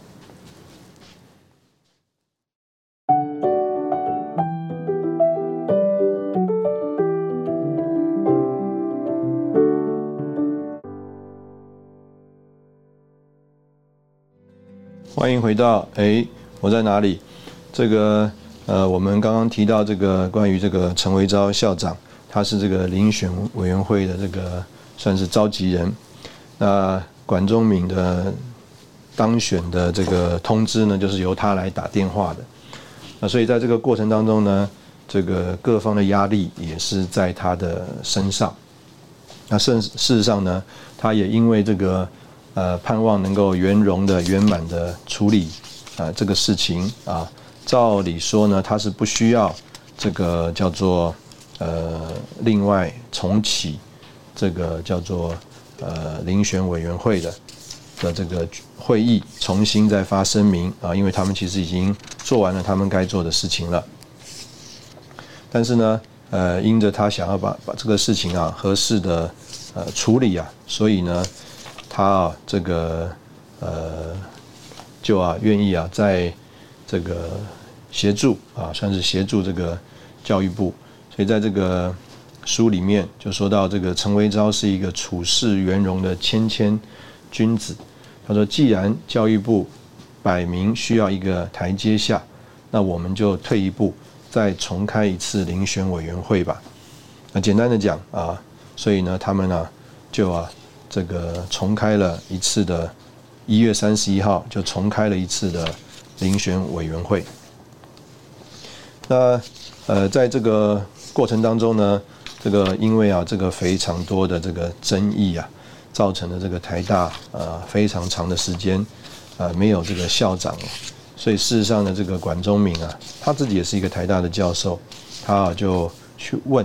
[15.17, 16.27] 欢迎回到哎，
[16.61, 17.19] 我在哪里？
[17.73, 18.31] 这个
[18.67, 21.97] 呃，我们刚刚提到这个关于这个陈维昭校长，
[22.29, 24.63] 他是这个遴选委员会的这个
[24.99, 25.91] 算是召集人。
[26.59, 28.33] 那管中敏的
[29.17, 32.41] 当选的这个通知呢，就是由他来打电话的。
[33.21, 34.69] 那所以在这个过程当中呢，
[35.09, 38.55] 这个各方的压力也是在他的身上。
[39.49, 40.63] 那事事实上呢，
[40.97, 42.09] 他也因为这个。
[42.57, 45.49] 呃，盼望能够圆融的、圆满的处理
[45.97, 47.29] 啊这个事情啊。
[47.67, 49.53] 照理说呢，他是不需要
[49.99, 51.13] 这个叫做
[51.59, 53.81] 呃另外重启
[54.37, 55.35] 这个叫做
[55.85, 57.35] 呃遴选委员会的
[58.01, 61.95] 的这个会议，重新再发声明啊，因为他们其实已经
[62.25, 63.85] 做完了他们该做的事情了。
[65.53, 69.31] 但是呢，呃，因着他想要把把这个事情啊合适的
[69.75, 71.25] 呃处理啊，所以呢。
[71.97, 73.09] 他啊，这个
[73.61, 74.17] 呃，
[75.01, 76.35] 就啊，愿意啊，在
[76.89, 77.31] 这个
[77.93, 79.79] 协助啊，算是协助这个
[80.25, 80.75] 教育部。
[81.15, 81.95] 所以在这个
[82.45, 86.79] 书里面就说到，这个陈维昭是一个处事圆融的谦谦
[87.31, 87.77] 君子。
[88.27, 89.67] 他说，既然教育部
[90.23, 92.23] 摆明需要一个台阶下，
[92.71, 93.93] 那我们就退一步，
[94.31, 96.63] 再重开一次遴选委员会吧。
[97.33, 98.41] 那简单的讲啊，
[98.77, 99.69] 所以呢，他们呢，
[100.13, 100.51] 就啊。
[100.87, 102.89] 这个重开了一次的，
[103.47, 105.69] 一月三十一号就重开了一次的
[106.21, 107.25] 遴选委员会。
[109.09, 109.41] 那
[109.89, 110.81] 呃，在这个
[111.13, 112.01] 过程当中呢，
[112.45, 115.49] 这个因为啊，这个非常多的这个争议啊，
[115.95, 118.85] 造成了这个台大呃非常长的时间
[119.39, 120.55] 啊没有这个校长，
[121.17, 124.79] 所以事实上呢，这个管中明啊，他自己也是一个台大的教授，
[125.25, 126.63] 他就去问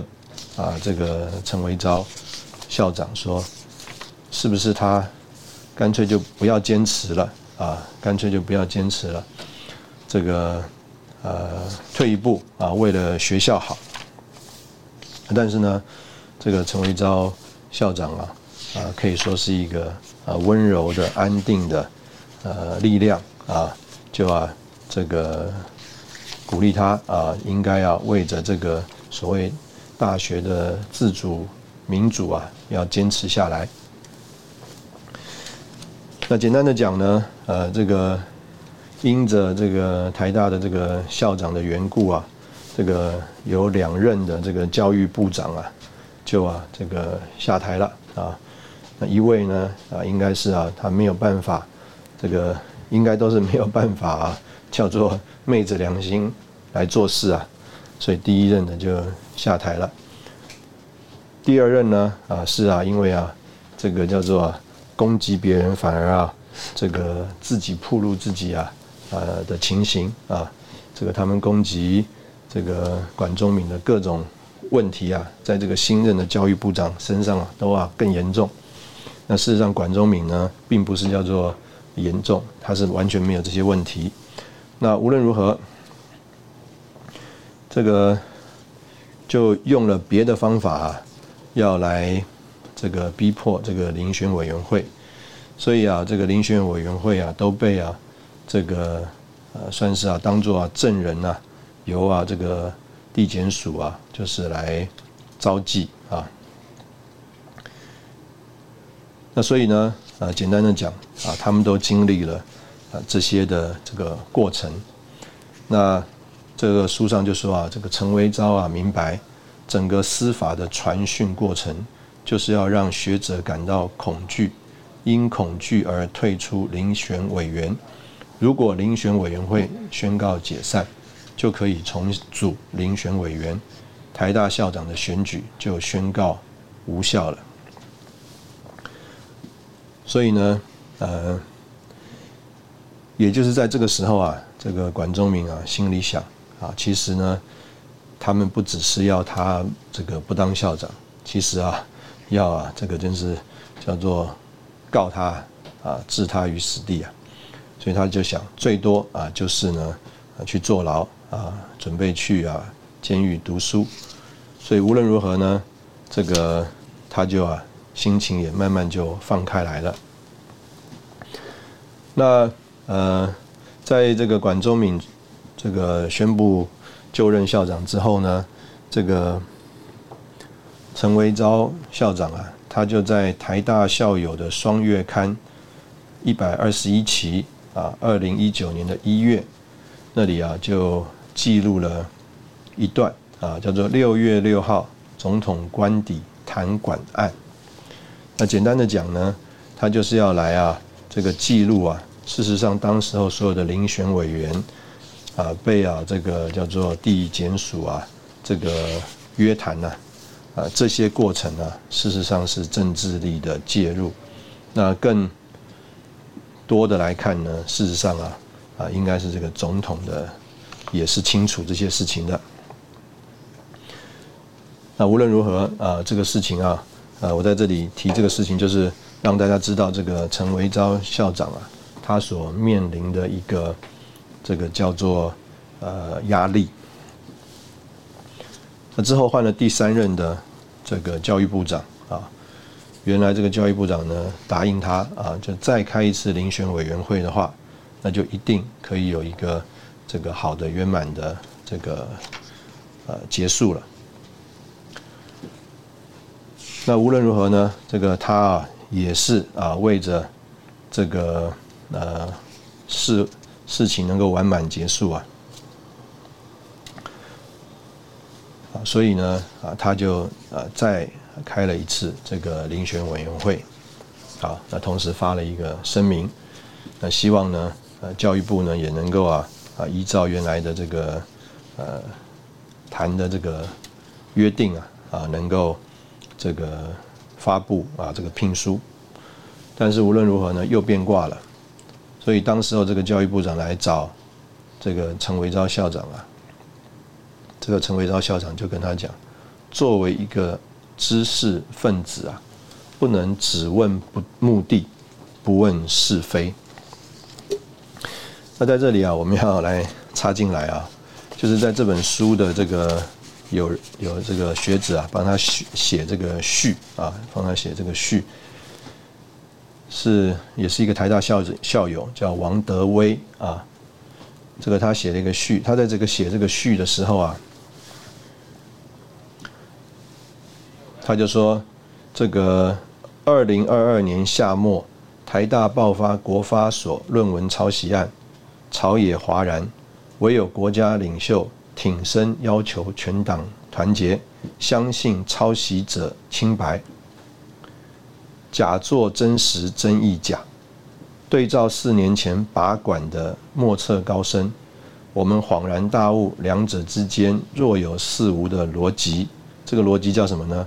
[0.54, 2.04] 啊这个陈维昭
[2.68, 3.42] 校长说。
[4.32, 5.04] 是不是他
[5.74, 7.84] 干脆就不要坚持了啊？
[8.00, 9.24] 干脆就不要坚持了，
[10.06, 10.62] 这个
[11.22, 13.76] 呃退一步啊，为了学校好
[15.34, 15.82] 但是呢，
[16.38, 17.32] 这个陈维昭
[17.70, 18.32] 校长啊，
[18.76, 19.92] 啊，可以说是一个
[20.26, 21.90] 啊温柔的、安定的
[22.42, 23.74] 呃力量啊，
[24.10, 24.52] 就啊
[24.88, 25.52] 这个
[26.46, 29.52] 鼓励他啊，应该要为着这个所谓
[29.98, 31.46] 大学的自主
[31.86, 33.68] 民主啊，要坚持下来。
[36.28, 38.18] 那简单的讲呢，呃，这个
[39.02, 42.24] 因着这个台大的这个校长的缘故啊。
[42.80, 45.70] 这个有两任的这个教育部长啊，
[46.24, 48.38] 就啊这个下台了啊。
[48.98, 51.66] 那一位呢啊，应该是啊，他没有办法，
[52.18, 52.56] 这个
[52.88, 54.38] 应该都是没有办法啊，
[54.72, 56.32] 叫做昧着良心
[56.72, 57.46] 来做事啊。
[57.98, 58.98] 所以第一任的就
[59.36, 59.90] 下台了。
[61.44, 63.30] 第二任呢啊是啊，因为啊
[63.76, 64.54] 这个叫做
[64.96, 66.32] 攻击别人，反而啊
[66.74, 68.72] 这个自己暴露自己啊
[69.10, 70.50] 呃的情形啊，
[70.94, 72.06] 这个他们攻击。
[72.52, 74.24] 这个管中敏的各种
[74.70, 78.50] 问题啊，在这个新任的教育部长身上啊，都啊更严重。
[79.28, 81.54] 那事实上，管中敏呢，并不是叫做
[81.94, 84.10] 严重，他是完全没有这些问题。
[84.80, 85.56] 那无论如何，
[87.68, 88.18] 这个
[89.28, 91.00] 就用了别的方法啊，
[91.54, 92.20] 要来
[92.74, 94.84] 这个逼迫这个遴选委员会。
[95.56, 97.96] 所以啊，这个遴选委员会啊，都被啊
[98.48, 99.06] 这个
[99.52, 101.36] 呃算是啊当做啊证人呐。
[101.90, 102.72] 由啊，这个
[103.12, 104.88] 地检署啊，就是来
[105.38, 106.26] 召集啊。
[109.34, 110.90] 那所以呢，啊，简单的讲
[111.26, 112.36] 啊，他们都经历了
[112.92, 114.72] 啊这些的这个过程。
[115.68, 116.02] 那
[116.56, 119.18] 这个书上就说啊，这个陈维昭啊，明白
[119.66, 121.74] 整个司法的传讯过程，
[122.24, 124.52] 就是要让学者感到恐惧，
[125.04, 127.76] 因恐惧而退出遴选委员。
[128.38, 130.86] 如果遴选委员会宣告解散。
[131.40, 133.58] 就可以重组遴选委员，
[134.12, 136.38] 台大校长的选举就宣告
[136.84, 137.38] 无效了。
[140.04, 140.60] 所以呢，
[140.98, 141.40] 呃，
[143.16, 146.22] 也就是在这个时候啊，这个管中明啊心里想
[146.60, 147.40] 啊，其实呢，
[148.18, 150.90] 他们不只是要他这个不当校长，
[151.24, 151.82] 其实啊，
[152.28, 153.34] 要啊这个真是
[153.82, 154.30] 叫做
[154.90, 155.42] 告他
[155.82, 157.10] 啊，置他于死地啊。
[157.78, 159.98] 所以他就想，最多啊就是呢，
[160.44, 161.08] 去坐牢。
[161.30, 162.60] 啊，准备去啊
[163.00, 163.86] 监狱读书，
[164.58, 165.62] 所以无论如何呢，
[166.10, 166.66] 这个
[167.08, 167.62] 他就啊
[167.94, 169.94] 心情也慢慢就放开来了。
[172.14, 172.50] 那
[172.86, 173.32] 呃，
[173.84, 175.00] 在这个管中敏
[175.56, 176.66] 这个宣布
[177.12, 178.44] 就任校长之后呢，
[178.90, 179.40] 这个
[180.96, 185.36] 陈维昭校长啊，他就在台大校友的双月刊
[186.24, 189.44] 一百二十一期啊，二零一九年的一月
[190.12, 191.06] 那里啊就。
[191.40, 192.06] 记录了
[192.76, 197.32] 一段啊，叫做六月六号总统官邸谈管案。
[198.36, 199.34] 那简单的讲呢，
[199.74, 204.52] 他就是要来啊，这个记录啊，事实上当时候所有的遴选委员
[205.34, 208.06] 啊，被啊这个叫做地检署啊，
[208.44, 208.70] 这个
[209.36, 209.90] 约谈呢，
[210.54, 214.12] 啊这些过程呢，事实上是政治力的介入。
[214.74, 215.26] 那更
[216.66, 218.38] 多的来看呢，事实上啊，
[218.76, 220.28] 啊应该是这个总统的。
[220.92, 222.40] 也是清楚这些事情的。
[224.96, 226.82] 那无论如何啊，这个事情啊，
[227.20, 231.60] 呃，我在这里提这个事情，就是让大家知道这个陈维昭校长啊，
[232.02, 233.74] 他所面临的一个
[234.44, 235.32] 这个叫做
[235.80, 236.68] 呃压力。
[238.94, 240.36] 那之后换了第三任的
[240.84, 242.28] 这个教育部长啊，
[243.04, 247.50] 原来这个教育部长呢答应他啊，就再开一次遴选委员会的话，
[248.02, 249.64] 那就一定可以有一个。
[250.12, 252.08] 这个好的圆满的这个
[253.06, 253.80] 呃结束了。
[256.84, 260.28] 那无论如何呢，这个他啊也是啊为着
[260.90, 261.52] 这个
[261.92, 262.28] 呃
[262.88, 263.24] 事
[263.68, 265.24] 事情能够完满结束啊，
[268.72, 271.08] 啊所以呢啊他就啊再
[271.44, 273.64] 开了一次这个遴选委员会，
[274.40, 276.28] 啊，那同时发了一个声明，
[276.98, 279.48] 那希望呢呃教育部呢也能够啊。
[279.80, 281.22] 啊，依照原来的这个
[281.76, 282.02] 呃
[282.90, 283.66] 谈的这个
[284.34, 285.76] 约定啊，啊能够
[286.36, 286.92] 这个
[287.38, 288.78] 发布啊这个聘书，
[289.76, 291.38] 但是无论如何呢，又变卦了。
[292.22, 294.10] 所以当时候这个教育部长来找
[294.78, 296.26] 这个陈维昭校长啊，
[297.58, 299.10] 这个陈维昭校长就跟他讲，
[299.70, 300.58] 作为一个
[300.98, 302.42] 知识分子啊，
[302.98, 304.86] 不能只问不目的，
[305.42, 306.52] 不问是非。
[308.62, 309.82] 那在这里啊，我们要来
[310.12, 310.86] 插进来啊，
[311.34, 313.02] 就是在这本书的这个
[313.48, 318.22] 有有这个学者啊帮他写写这个序啊，帮他写这个序，
[319.88, 323.64] 是也是一个台大校校友叫王德威啊，
[324.60, 327.34] 这个他写了一个序，他在这个写这个序的时候啊，
[331.00, 331.62] 他就说
[332.12, 332.76] 这个
[333.24, 334.84] 二零二二年夏末，
[335.24, 338.06] 台大爆发国发所论文抄袭案，
[338.70, 339.66] 朝野哗然，
[340.20, 341.48] 唯有国家领袖。
[341.76, 344.20] 挺身要求全党团结，
[344.58, 346.82] 相信抄袭者清白，
[348.52, 350.38] 假作真实，真亦假。
[351.30, 354.52] 对照四年前拔管的莫测高深，
[355.14, 359.28] 我们恍然大悟，两者之间若有似无的逻辑。
[359.64, 360.66] 这个逻辑叫什么呢？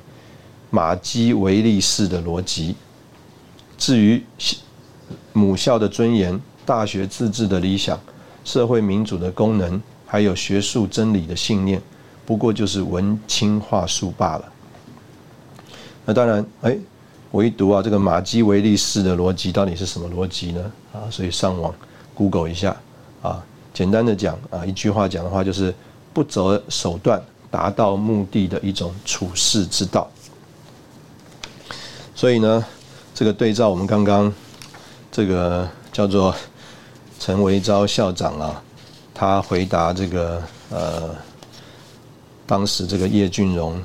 [0.71, 2.75] 马基维利式的逻辑。
[3.77, 4.23] 至于
[5.31, 7.99] 母校的尊严、大学自治的理想、
[8.43, 9.81] 社会民主的功能。
[10.05, 11.81] 还有学术真理的信念，
[12.23, 14.53] 不过就是文青话术罢了。
[16.05, 16.77] 那当然，哎，
[17.31, 20.71] 我一读啊，这个马基维利式的逻辑到底是什么逻辑呢？
[20.93, 21.73] 啊，所以上网
[22.13, 22.77] Google 一下
[23.23, 23.43] 啊，
[23.73, 25.73] 简单的讲啊，一句话讲的话就是
[26.13, 30.07] 不择手段达到目的的一种处世之道。
[32.13, 32.63] 所以呢，
[33.15, 34.31] 这个对照我们刚刚
[35.11, 36.35] 这个叫做
[37.23, 38.61] 陈维昭校长啊。
[39.13, 41.15] 他回答这个呃，
[42.45, 43.81] 当时这个叶俊荣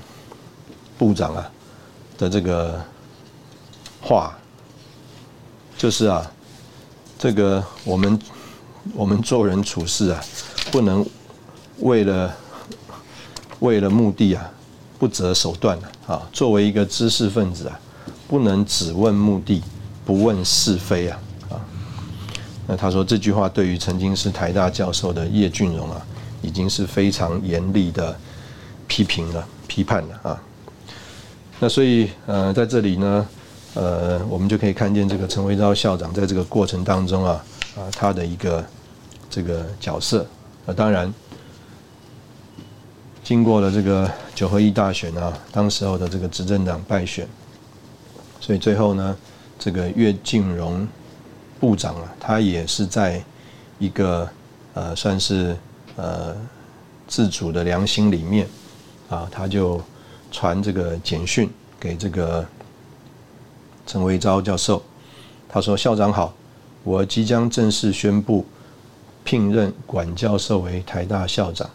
[0.99, 1.49] 部长啊
[2.19, 2.83] 的这个
[4.03, 4.37] 话，
[5.77, 6.29] 就是啊，
[7.17, 8.19] 这个我们
[8.93, 10.21] 我们做人处事啊，
[10.73, 11.07] 不能
[11.79, 12.35] 为了
[13.61, 14.51] 为了目的啊
[14.99, 15.79] 不择手段
[16.09, 16.29] 啊。
[16.33, 17.79] 作为一个知识分子啊，
[18.27, 19.63] 不能只问目的，
[20.05, 21.17] 不问是非啊。
[22.71, 26.07] 那他说这句话对于曾经是台大教授的叶俊荣啊，
[26.43, 28.15] 已经是非常严厉的
[28.87, 30.43] 批评了、批判了啊。
[31.59, 33.27] 那所以呃，在这里呢，
[33.73, 37.43] 呃，我们就可以看见这个陈维昭校长在这个过程当中啊，
[37.75, 38.63] 啊，他的一个
[39.31, 40.27] 这个角色。
[40.67, 41.11] 那当然，
[43.25, 47.27] 经过了这个九合一大选啊，当时候的这个执政党败选，
[48.43, 49.17] 所以最后呢，
[49.59, 50.87] 这个岳俊荣。
[51.61, 53.23] 部长啊，他也是在
[53.79, 54.29] 一个
[54.75, 55.57] 呃，算是
[55.97, 56.37] 呃
[57.07, 58.47] 自主的良心里面
[59.09, 59.81] 啊，他就
[60.31, 61.51] 传这个简讯
[61.81, 62.47] 给这个
[63.87, 64.83] 陈维昭教授，
[65.49, 66.35] 他说：“校长好，
[66.85, 68.45] 我即将正式宣布
[69.25, 71.69] 聘任管教授为台大校长，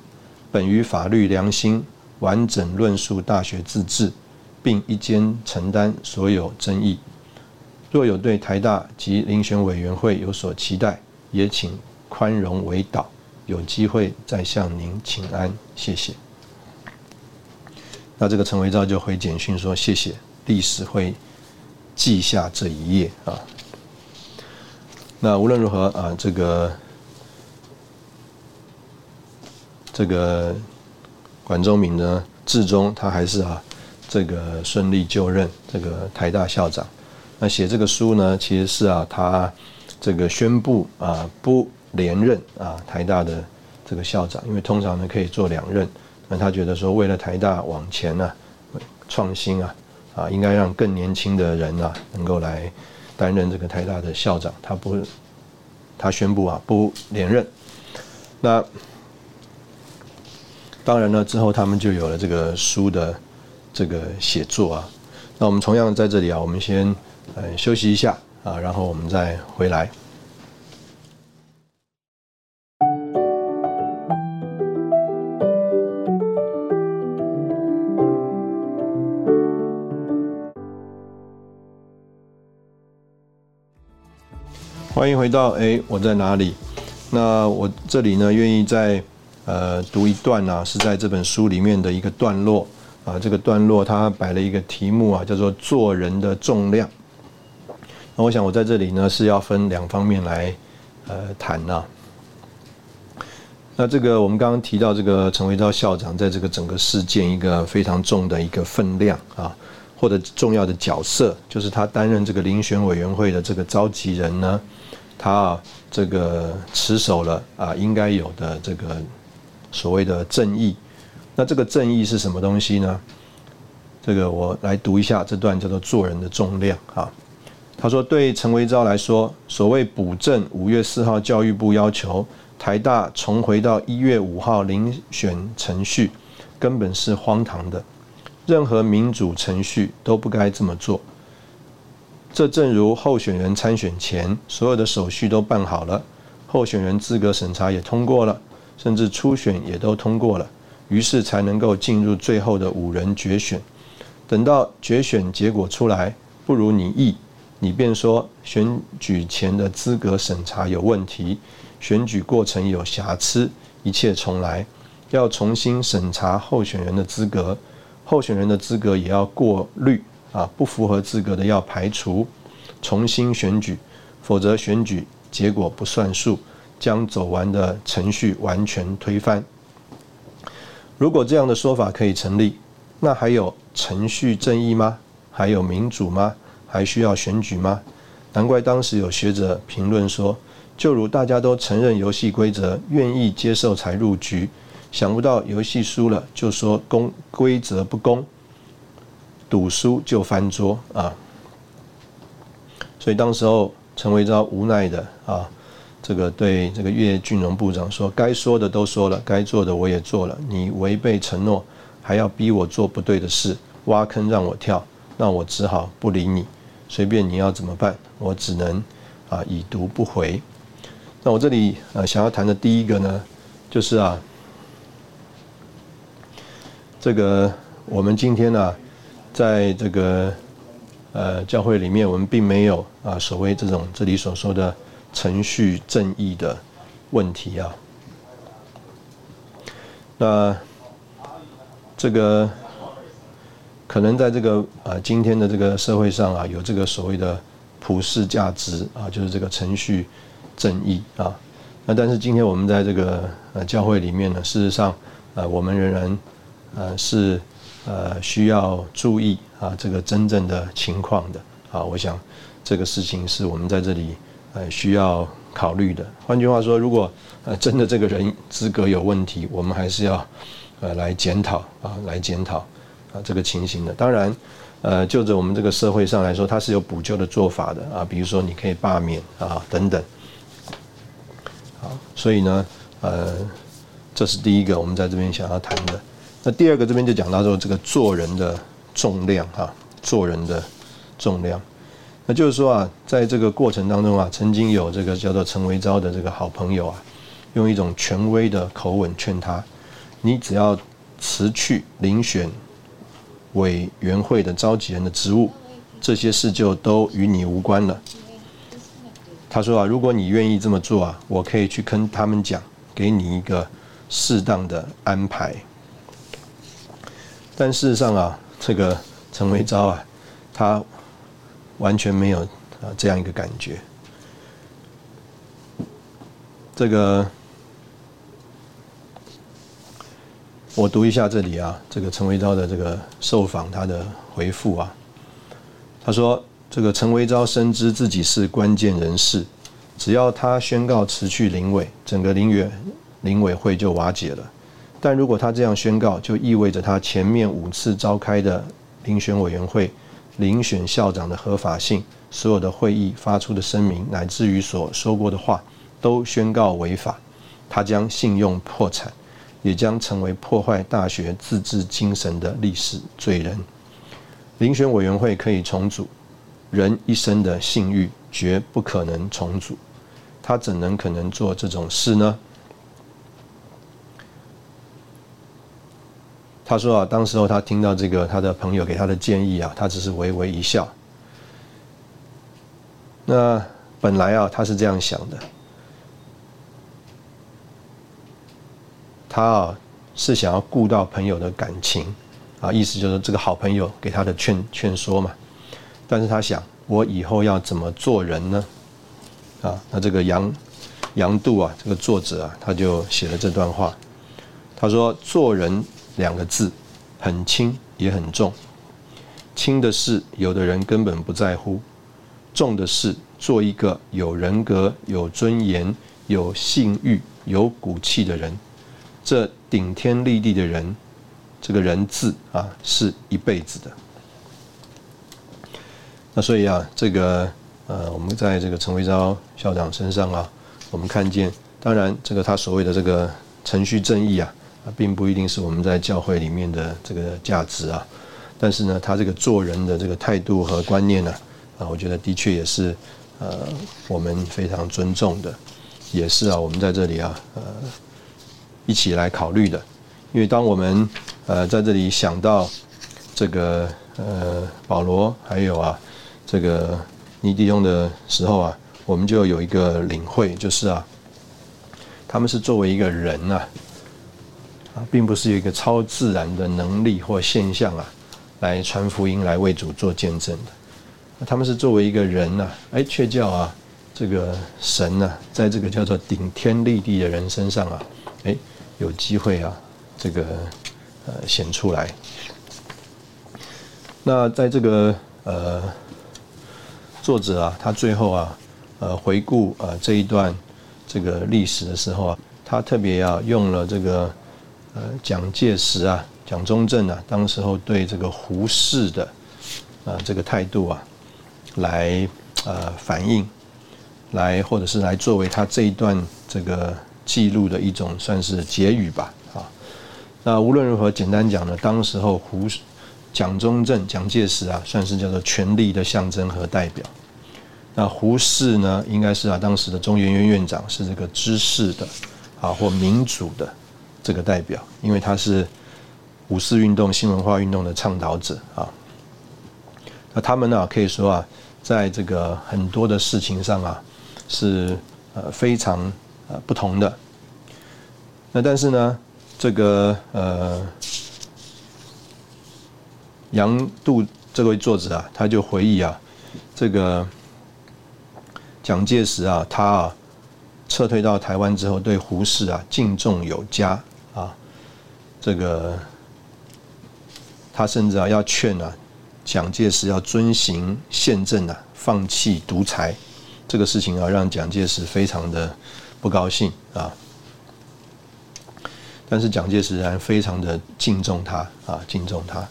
[0.51, 1.83] 本于法律良心，
[2.19, 4.11] 完整论述大学自治，
[4.61, 6.99] 并一肩承担所有争议。”
[7.93, 10.99] 若有对台大及遴选委员会有所期待，
[11.31, 11.77] 也请
[12.09, 13.07] 宽容为导，
[13.45, 16.11] 有机会再向您请安，谢谢。
[18.17, 20.15] 那这个陈维昭就回简讯说：“谢谢，
[20.47, 21.13] 历史会
[21.95, 23.39] 记下这一页啊。”
[25.21, 26.73] 那无论如何啊，这个
[29.93, 30.55] 这个
[31.43, 33.61] 管中敏呢，至终他还是啊，
[34.09, 36.83] 这个顺利就任这个台大校长。
[37.43, 39.51] 那写这个书呢，其实是啊，他
[39.99, 43.43] 这个宣布啊不连任啊台大的
[43.85, 45.85] 这个校长，因为通常呢可以做两任。
[46.29, 48.31] 那他觉得说，为了台大往前呢，
[49.09, 49.75] 创新啊
[50.15, 52.71] 啊，应该让更年轻的人啊能够来
[53.17, 54.53] 担任这个台大的校长。
[54.61, 55.05] 他不，
[55.97, 57.45] 他宣布啊不连任。
[58.39, 58.63] 那
[60.85, 63.13] 当然呢，之后他们就有了这个书的
[63.73, 64.89] 这个写作啊。
[65.37, 66.95] 那我们同样在这里啊，我们先。
[67.35, 69.89] 呃，休息一下啊，然后我们再回来。
[84.93, 86.53] 欢迎回到哎，我在哪里？
[87.09, 89.03] 那我这里呢，愿意在
[89.45, 92.67] 呃读一段呢，是在这本书里面的一个段落
[93.03, 93.17] 啊。
[93.17, 96.87] 这个段落它摆了一个题目啊，叫做“做人的重量”。
[98.15, 100.53] 那我想，我在这里呢是要分两方面来
[101.07, 101.83] 呃谈呐。
[103.75, 109.55] 那这个我们刚刚提到这个陈维昭校长在这个整个事件一个非常重的一个分量啊，
[109.97, 114.61] 或者重要的角色，就是他担任这个遴选委员会的这个召集人呢，
[115.17, 118.95] 他啊这个持守了啊应该有的这个
[119.71, 120.75] 所谓的正义。
[121.35, 123.01] 那这个正义是什么东西呢？
[124.05, 127.11] 这个我来读一下这段叫做“做人的重量”啊。
[127.77, 132.25] 他说：“对陈维昭来说，所谓补正，五月四号教育部要求
[132.57, 136.09] 台大重回到一月五号遴选程序，
[136.57, 137.83] 根本是荒唐的。
[138.45, 140.99] 任何民主程序都不该这么做。
[142.33, 146.01] 这正如候选人参选前，所有的手续都办好了，
[146.47, 148.39] 候选人资格审查也通过了，
[148.77, 150.49] 甚至初选也都通过了，
[150.87, 153.61] 于是才能够进入最后的五人决选。
[154.27, 156.15] 等到决选结果出来
[156.45, 157.15] 不如你意，
[157.63, 161.39] 你便说选举前的资格审查有问题，
[161.79, 163.49] 选举过程有瑕疵，
[163.83, 164.65] 一切重来，
[165.11, 167.57] 要重新审查候选人的资格。
[168.03, 170.03] 候选人的资格也要过滤
[170.33, 172.27] 啊，不符合资格的要排除，
[172.81, 173.77] 重新选举，
[174.21, 176.37] 否则选举结果不算数，
[176.77, 179.41] 将走完的程序完全推翻。
[180.97, 182.57] 如果这样的说法可以成立，
[182.99, 184.97] 那还有程序正义吗？
[185.31, 186.35] 还有民主吗？
[186.73, 187.79] 还需要选举吗？
[188.33, 190.35] 难怪当时有学者评论说，
[190.75, 194.49] 就如大家都承认游戏规则，愿意接受才入局。
[194.91, 198.25] 想不到游戏输了就说公规则不公，
[199.47, 201.13] 赌输就翻桌啊！
[202.99, 205.47] 所以当时候陈维昭无奈的啊，
[206.01, 211.63] 这个对这个岳俊荣部长说：“该说的都说了，该做的我也做了，你违背承诺，
[212.01, 213.55] 还要逼我做不对的事，
[213.85, 214.83] 挖坑让我跳，
[215.17, 216.45] 那我只好不理你，
[216.93, 218.83] 随便你要怎么办，我只能
[219.27, 220.39] 啊已读不回。”
[221.25, 223.23] 那我这里呃想要谈的第一个呢，
[223.67, 224.19] 就是啊。
[226.99, 227.51] 这个
[227.87, 228.75] 我们今天呢，
[229.33, 230.31] 在这个
[231.13, 234.73] 呃教会里面，我们并没有啊所谓这种这里所说的
[235.13, 236.55] 程序正义的
[237.09, 237.75] 问题啊。
[240.19, 240.55] 那
[241.97, 242.47] 这个
[243.93, 247.39] 可能在这个啊今天的这个社会上啊，有这个所谓的
[247.79, 250.07] 普世价值啊，就是这个程序
[250.57, 251.31] 正义啊。
[251.85, 254.91] 那但是今天我们在这个呃教会里面呢，事实上
[255.35, 256.17] 呃我们仍然。
[256.75, 257.39] 呃，是
[257.85, 261.39] 呃需要注意啊，这个真正的情况的
[261.71, 262.19] 啊，我想
[262.63, 264.15] 这个事情是我们在这里
[264.55, 266.03] 呃需要考虑的。
[266.25, 267.11] 换句话说，如果
[267.45, 270.25] 呃真的这个人资格有问题，我们还是要
[270.79, 272.65] 呃来检讨啊，来检讨
[273.13, 273.93] 啊这个情形的。
[273.93, 274.35] 当然，
[274.81, 280.03] 呃，就着我们这个社会上来说，它是有补救的做法的啊，比如说你可以罢免啊等等。
[281.79, 282.65] 好，所以呢，
[283.01, 283.35] 呃，
[284.15, 285.99] 这是第一个我们在这边想要谈的。
[286.43, 288.59] 那第二个这边就讲到说这个做人的
[288.93, 290.61] 重量啊，做人的
[291.17, 291.61] 重量，
[292.25, 297.01] 那就是说啊，在这个过程当中啊，曾经有这个叫做陈维昭的这个好朋友啊，
[297.53, 299.63] 用一种权威的口吻劝他，
[300.19, 300.77] 你只要
[301.17, 302.49] 辞去遴选
[303.53, 305.51] 委员会的召集人的职务，
[306.01, 307.99] 这些事就都与你无关了。
[309.49, 312.61] 他说啊，如果你愿意这么做啊，我可以去跟他们讲，
[312.95, 313.67] 给你一个
[314.09, 315.55] 适当的安排。
[317.55, 318.99] 但事实上啊，这个
[319.31, 320.03] 陈维昭啊，
[320.51, 320.83] 他
[321.77, 322.39] 完全没有
[322.81, 323.79] 啊这样一个感觉。
[326.75, 327.29] 这个
[330.75, 334.03] 我读一下这里啊，这个陈维昭的这个受访他的
[334.33, 334.91] 回复啊，
[336.03, 339.45] 他说：“这个陈维昭深知自己是关键人士，
[339.99, 342.67] 只要他宣告辞去林委，整个林委
[343.21, 344.51] 林委会就瓦解了。”
[344.99, 348.65] 但如果他这样宣告，就意味着他前面五次召开的
[349.05, 349.91] 遴选委员会
[350.39, 355.61] 遴选校长的合法性，所有的会议发出的声明，乃至于所说过的话，
[356.01, 357.19] 都宣告违法，
[357.69, 359.13] 他将信用破产，
[359.63, 363.59] 也将成为破坏大学自治精神的历史罪人。
[364.59, 366.07] 遴选委员会可以重组，
[366.69, 369.75] 人一生的信誉绝不可能重组，
[370.41, 372.37] 他怎能可能做这种事呢？
[376.65, 380.87] 他说啊，当时候他听到这个他的朋友给他的建议啊，他只是微微一笑。
[383.25, 383.61] 那
[383.99, 385.37] 本来啊，他是这样想的，
[389.35, 389.75] 他啊
[390.13, 392.05] 是想要顾到朋友的感情
[392.61, 395.31] 啊，意思就是这个好朋友给他的劝劝说嘛。
[396.07, 398.63] 但是他想，我以后要怎么做人呢？
[399.63, 400.53] 啊，那这个杨
[401.15, 403.91] 杨度啊，这个作者啊，他就写了这段话。
[404.75, 405.83] 他说，做人。
[406.17, 406.71] 两个字，
[407.19, 408.53] 很轻也很重。
[409.55, 411.79] 轻的是，有的人根本不在乎；
[412.53, 415.95] 重的是，做一个有人格、有尊严、
[416.27, 418.55] 有信誉、有骨气的人。
[419.23, 420.95] 这顶天立地的人，
[421.61, 423.91] 这个人字啊，是一辈子的。
[426.33, 427.49] 那所以啊，这个
[427.87, 430.49] 呃，我们在这个陈维昭校长身上啊，
[430.91, 433.29] 我们看见，当然这个他所谓的这个
[433.63, 434.39] 程序正义。
[434.39, 438.05] 啊，并不一定是我们在教会里面的这个价值啊。
[438.59, 441.33] 但是呢，他这个做人的这个态度和观念呢，
[441.79, 442.93] 啊，我觉得的确也是
[443.39, 443.59] 呃
[444.09, 445.55] 我们非常尊重的，
[446.11, 447.61] 也是啊我们在这里啊呃
[448.85, 449.81] 一起来考虑的。
[450.31, 451.07] 因为当我们
[451.45, 452.69] 呃在这里想到
[453.35, 455.99] 这个呃保罗还有啊
[456.45, 456.99] 这个
[457.41, 461.05] 尼迪翁的时候啊，我们就有一个领会，就是啊
[462.27, 463.61] 他们是作为一个人呐
[464.95, 468.05] 啊，并不是有一个超自然的能力或现象啊
[468.61, 471.45] 来传福音来为主做见证的。
[471.45, 473.75] 他们是作为一个人呐，哎，却叫啊
[474.13, 478.01] 这个神呢，在这个叫做顶天立地的人身上啊，
[478.45, 478.55] 哎，
[478.99, 479.75] 有机会啊。
[480.15, 480.45] 这个
[481.25, 482.09] 呃显出来。
[484.23, 485.13] 那在这个
[485.43, 485.83] 呃
[487.21, 488.57] 作者啊，他最后啊
[488.99, 490.55] 呃回顾啊这一段
[491.05, 494.33] 这个历史的时候啊，他特别啊用了这个
[494.93, 499.27] 呃蒋介石啊、蒋中正啊，当时候对这个胡适的
[500.05, 501.03] 啊这个态度啊，
[501.75, 502.25] 来
[502.63, 503.45] 呃反映，
[504.31, 506.95] 来或者是来作为他这一段这个
[507.25, 509.33] 记录的一种算是结语吧。
[509.53, 509.63] 啊
[510.45, 512.67] 那无论如何，简单讲呢，当时候胡
[513.31, 517.05] 蒋中正、蒋介石啊，算是叫做权力的象征和代表。
[517.95, 522.07] 那胡适呢，应该是啊当时的中研院院长，是这个知识的
[522.59, 523.73] 啊或民主的
[524.21, 525.65] 这个代表，因为他是
[526.49, 528.89] 五四运动、新文化运动的倡导者啊。
[530.33, 531.47] 那他们呢，可以说啊，
[531.81, 534.01] 在这个很多的事情上啊，
[534.49, 534.97] 是
[535.33, 536.11] 呃非常
[536.47, 537.17] 呃不同的。
[538.51, 539.17] 那但是呢？
[539.55, 540.85] 这个呃，
[543.51, 546.19] 杨度这位作者啊，他就回忆啊，
[546.75, 547.25] 这个
[548.81, 550.15] 蒋介石啊，他啊
[550.89, 553.91] 撤退到台湾之后，对胡适啊敬重有加
[554.33, 554.53] 啊，
[555.39, 555.97] 这个
[557.71, 558.93] 他甚至啊要劝啊
[559.45, 563.15] 蒋介石要遵行宪政啊，放弃独裁
[563.65, 565.73] 这个事情啊，让蒋介石非常的
[566.23, 567.11] 不高兴啊。
[569.27, 572.65] 但是蒋介石仍然非常的敬重他啊，敬重他。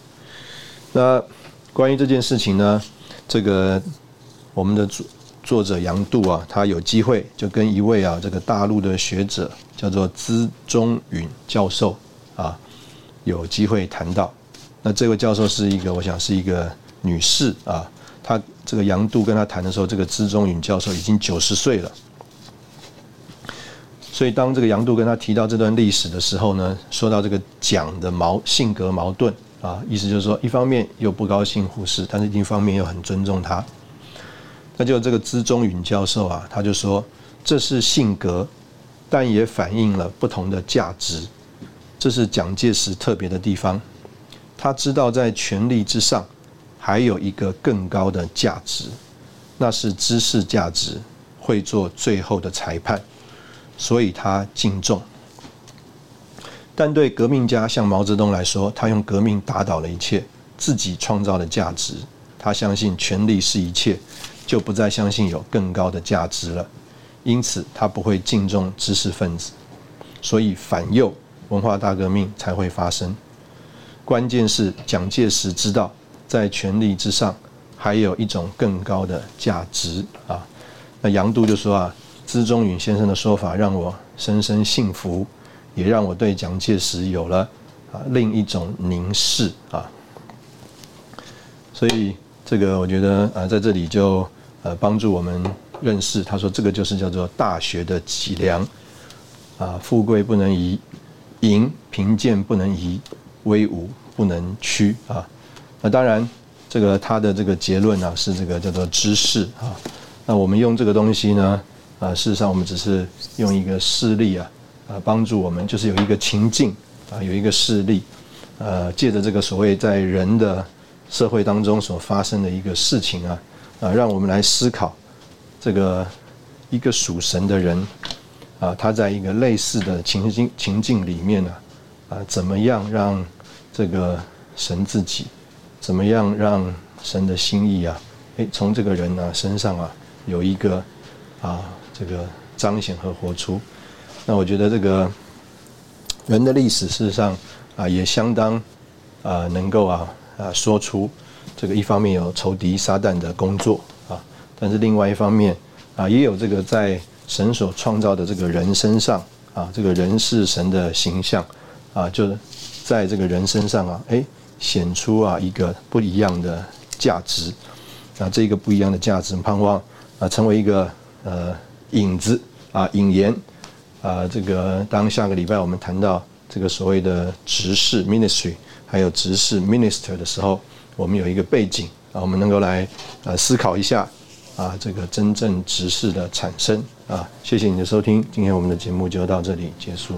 [0.93, 1.23] 那
[1.73, 2.83] 关于这件事情呢，
[3.29, 3.83] 这个
[4.55, 5.07] 我们的作
[5.43, 11.95] 作者杨度啊，他有机会就跟一位啊这个大陆的学者叫做资中允教授
[12.37, 12.59] 啊，
[13.25, 14.33] 有机会谈到。
[14.83, 16.73] 那这位教授是一个，我想是一个
[17.03, 17.87] 女士啊。
[18.23, 21.91] 她这个杨度跟他谈的时候，这个资中允教授已经九十岁了。
[24.15, 29.33] 所以，当这个杨度跟他提到这段历史的时候呢，说到这个蒋的矛性格矛盾
[29.63, 33.65] 啊，意思就是说，一方面又不高兴胡适，但是另一方面又很尊重他。
[34.77, 37.03] 那就这个资中允教授啊，他就说，
[37.43, 38.47] 这是性格，
[39.09, 41.27] 但也反映了不同的价值。
[41.99, 43.81] 这是蒋介石特别的地方，
[44.59, 46.23] 他知道在权力之上，
[46.79, 48.85] 还有一个更高的价值，
[49.57, 51.01] 那是知识价值，
[51.41, 53.01] 会做最后的裁判。
[53.83, 55.03] 所以他敬重，
[56.73, 60.25] 但对革命家像毛泽东来说，他用革命打倒了一切，
[60.57, 61.95] 自己创造的价值。
[62.39, 63.99] 他相信权力是一切，
[64.47, 66.65] 就不再相信有更高的价值了。
[67.25, 69.51] 因此，他不会敬重知识分子。
[70.21, 71.13] 所以反右
[71.49, 73.13] 文化大革命才会发生。
[74.05, 75.93] 关键是蒋介石知道，
[76.29, 77.35] 在权力之上，
[77.77, 80.47] 还有一种更高的价值啊。
[81.01, 81.93] 那杨度就说啊。
[82.33, 85.27] 资中允先生的说法让我深深信服，
[85.75, 87.47] 也让我对蒋介石有了
[87.93, 89.87] 啊另一种凝视啊。
[91.75, 94.27] 所以这个我觉得啊在这里就
[94.63, 95.45] 呃帮助我们
[95.83, 98.67] 认识，他说这个就是叫做大学的脊梁
[99.59, 100.79] 啊，富贵不能移，
[101.41, 102.99] 淫贫贱不能移，
[103.43, 105.29] 威武不能屈啊。
[105.83, 106.27] 那当然
[106.67, 109.77] 这个他的这个结论呢是这个叫做知识啊。
[110.25, 111.61] 那我们用这个东西呢？
[112.03, 114.51] 啊，事实上，我们只是用一个事例啊，
[114.89, 116.75] 啊，帮助我们，就是有一个情境
[117.13, 118.03] 啊，有一个事例，
[118.59, 120.67] 呃，借着这个所谓在人的
[121.09, 123.39] 社会当中所发生的一个事情啊，
[123.83, 124.93] 啊，让我们来思考
[125.61, 126.05] 这个
[126.71, 127.87] 一个属神的人
[128.59, 131.55] 啊，他在一个类似的情境情境里面呢，
[132.09, 133.25] 啊，怎么样让
[133.73, 134.21] 这个
[134.57, 135.27] 神自己，
[135.81, 137.97] 怎么样让神的心意啊，
[138.39, 139.89] 诶，从这个人呢身上啊，
[140.27, 140.83] 有一个
[141.41, 141.63] 啊。
[141.93, 142.25] 这个
[142.57, 143.61] 彰显和活出，
[144.27, 145.11] 那我觉得这个
[146.27, 147.37] 人的历史事实上
[147.77, 148.63] 啊，也相当
[149.23, 151.09] 啊能够啊啊说出
[151.57, 154.23] 这个一方面有仇敌撒旦的工作啊，
[154.59, 155.57] 但是另外一方面
[155.97, 159.23] 啊，也有这个在神所创造的这个人身上
[159.55, 161.45] 啊，这个人是神的形象
[161.95, 162.31] 啊，就
[162.85, 164.25] 在这个人身上啊，哎，
[164.59, 166.65] 显出啊一个不一样的
[166.99, 167.53] 价值。
[168.19, 169.83] 啊，这个不一样的价值，盼望
[170.21, 170.89] 啊成为一个
[171.25, 171.53] 呃
[171.93, 172.41] 影子
[172.73, 173.35] 啊引言
[174.03, 178.55] 啊这个当下个礼拜我们谈到这个所谓的执事 ministry
[178.87, 180.61] 还有执事 minister 的时候
[180.97, 182.87] 我们有一个背景啊我们能够来
[183.25, 184.07] 啊思考一下
[184.57, 190.15] 啊这个真正执事的产生啊谢谢你的收听今天我们的节目就到这里结束。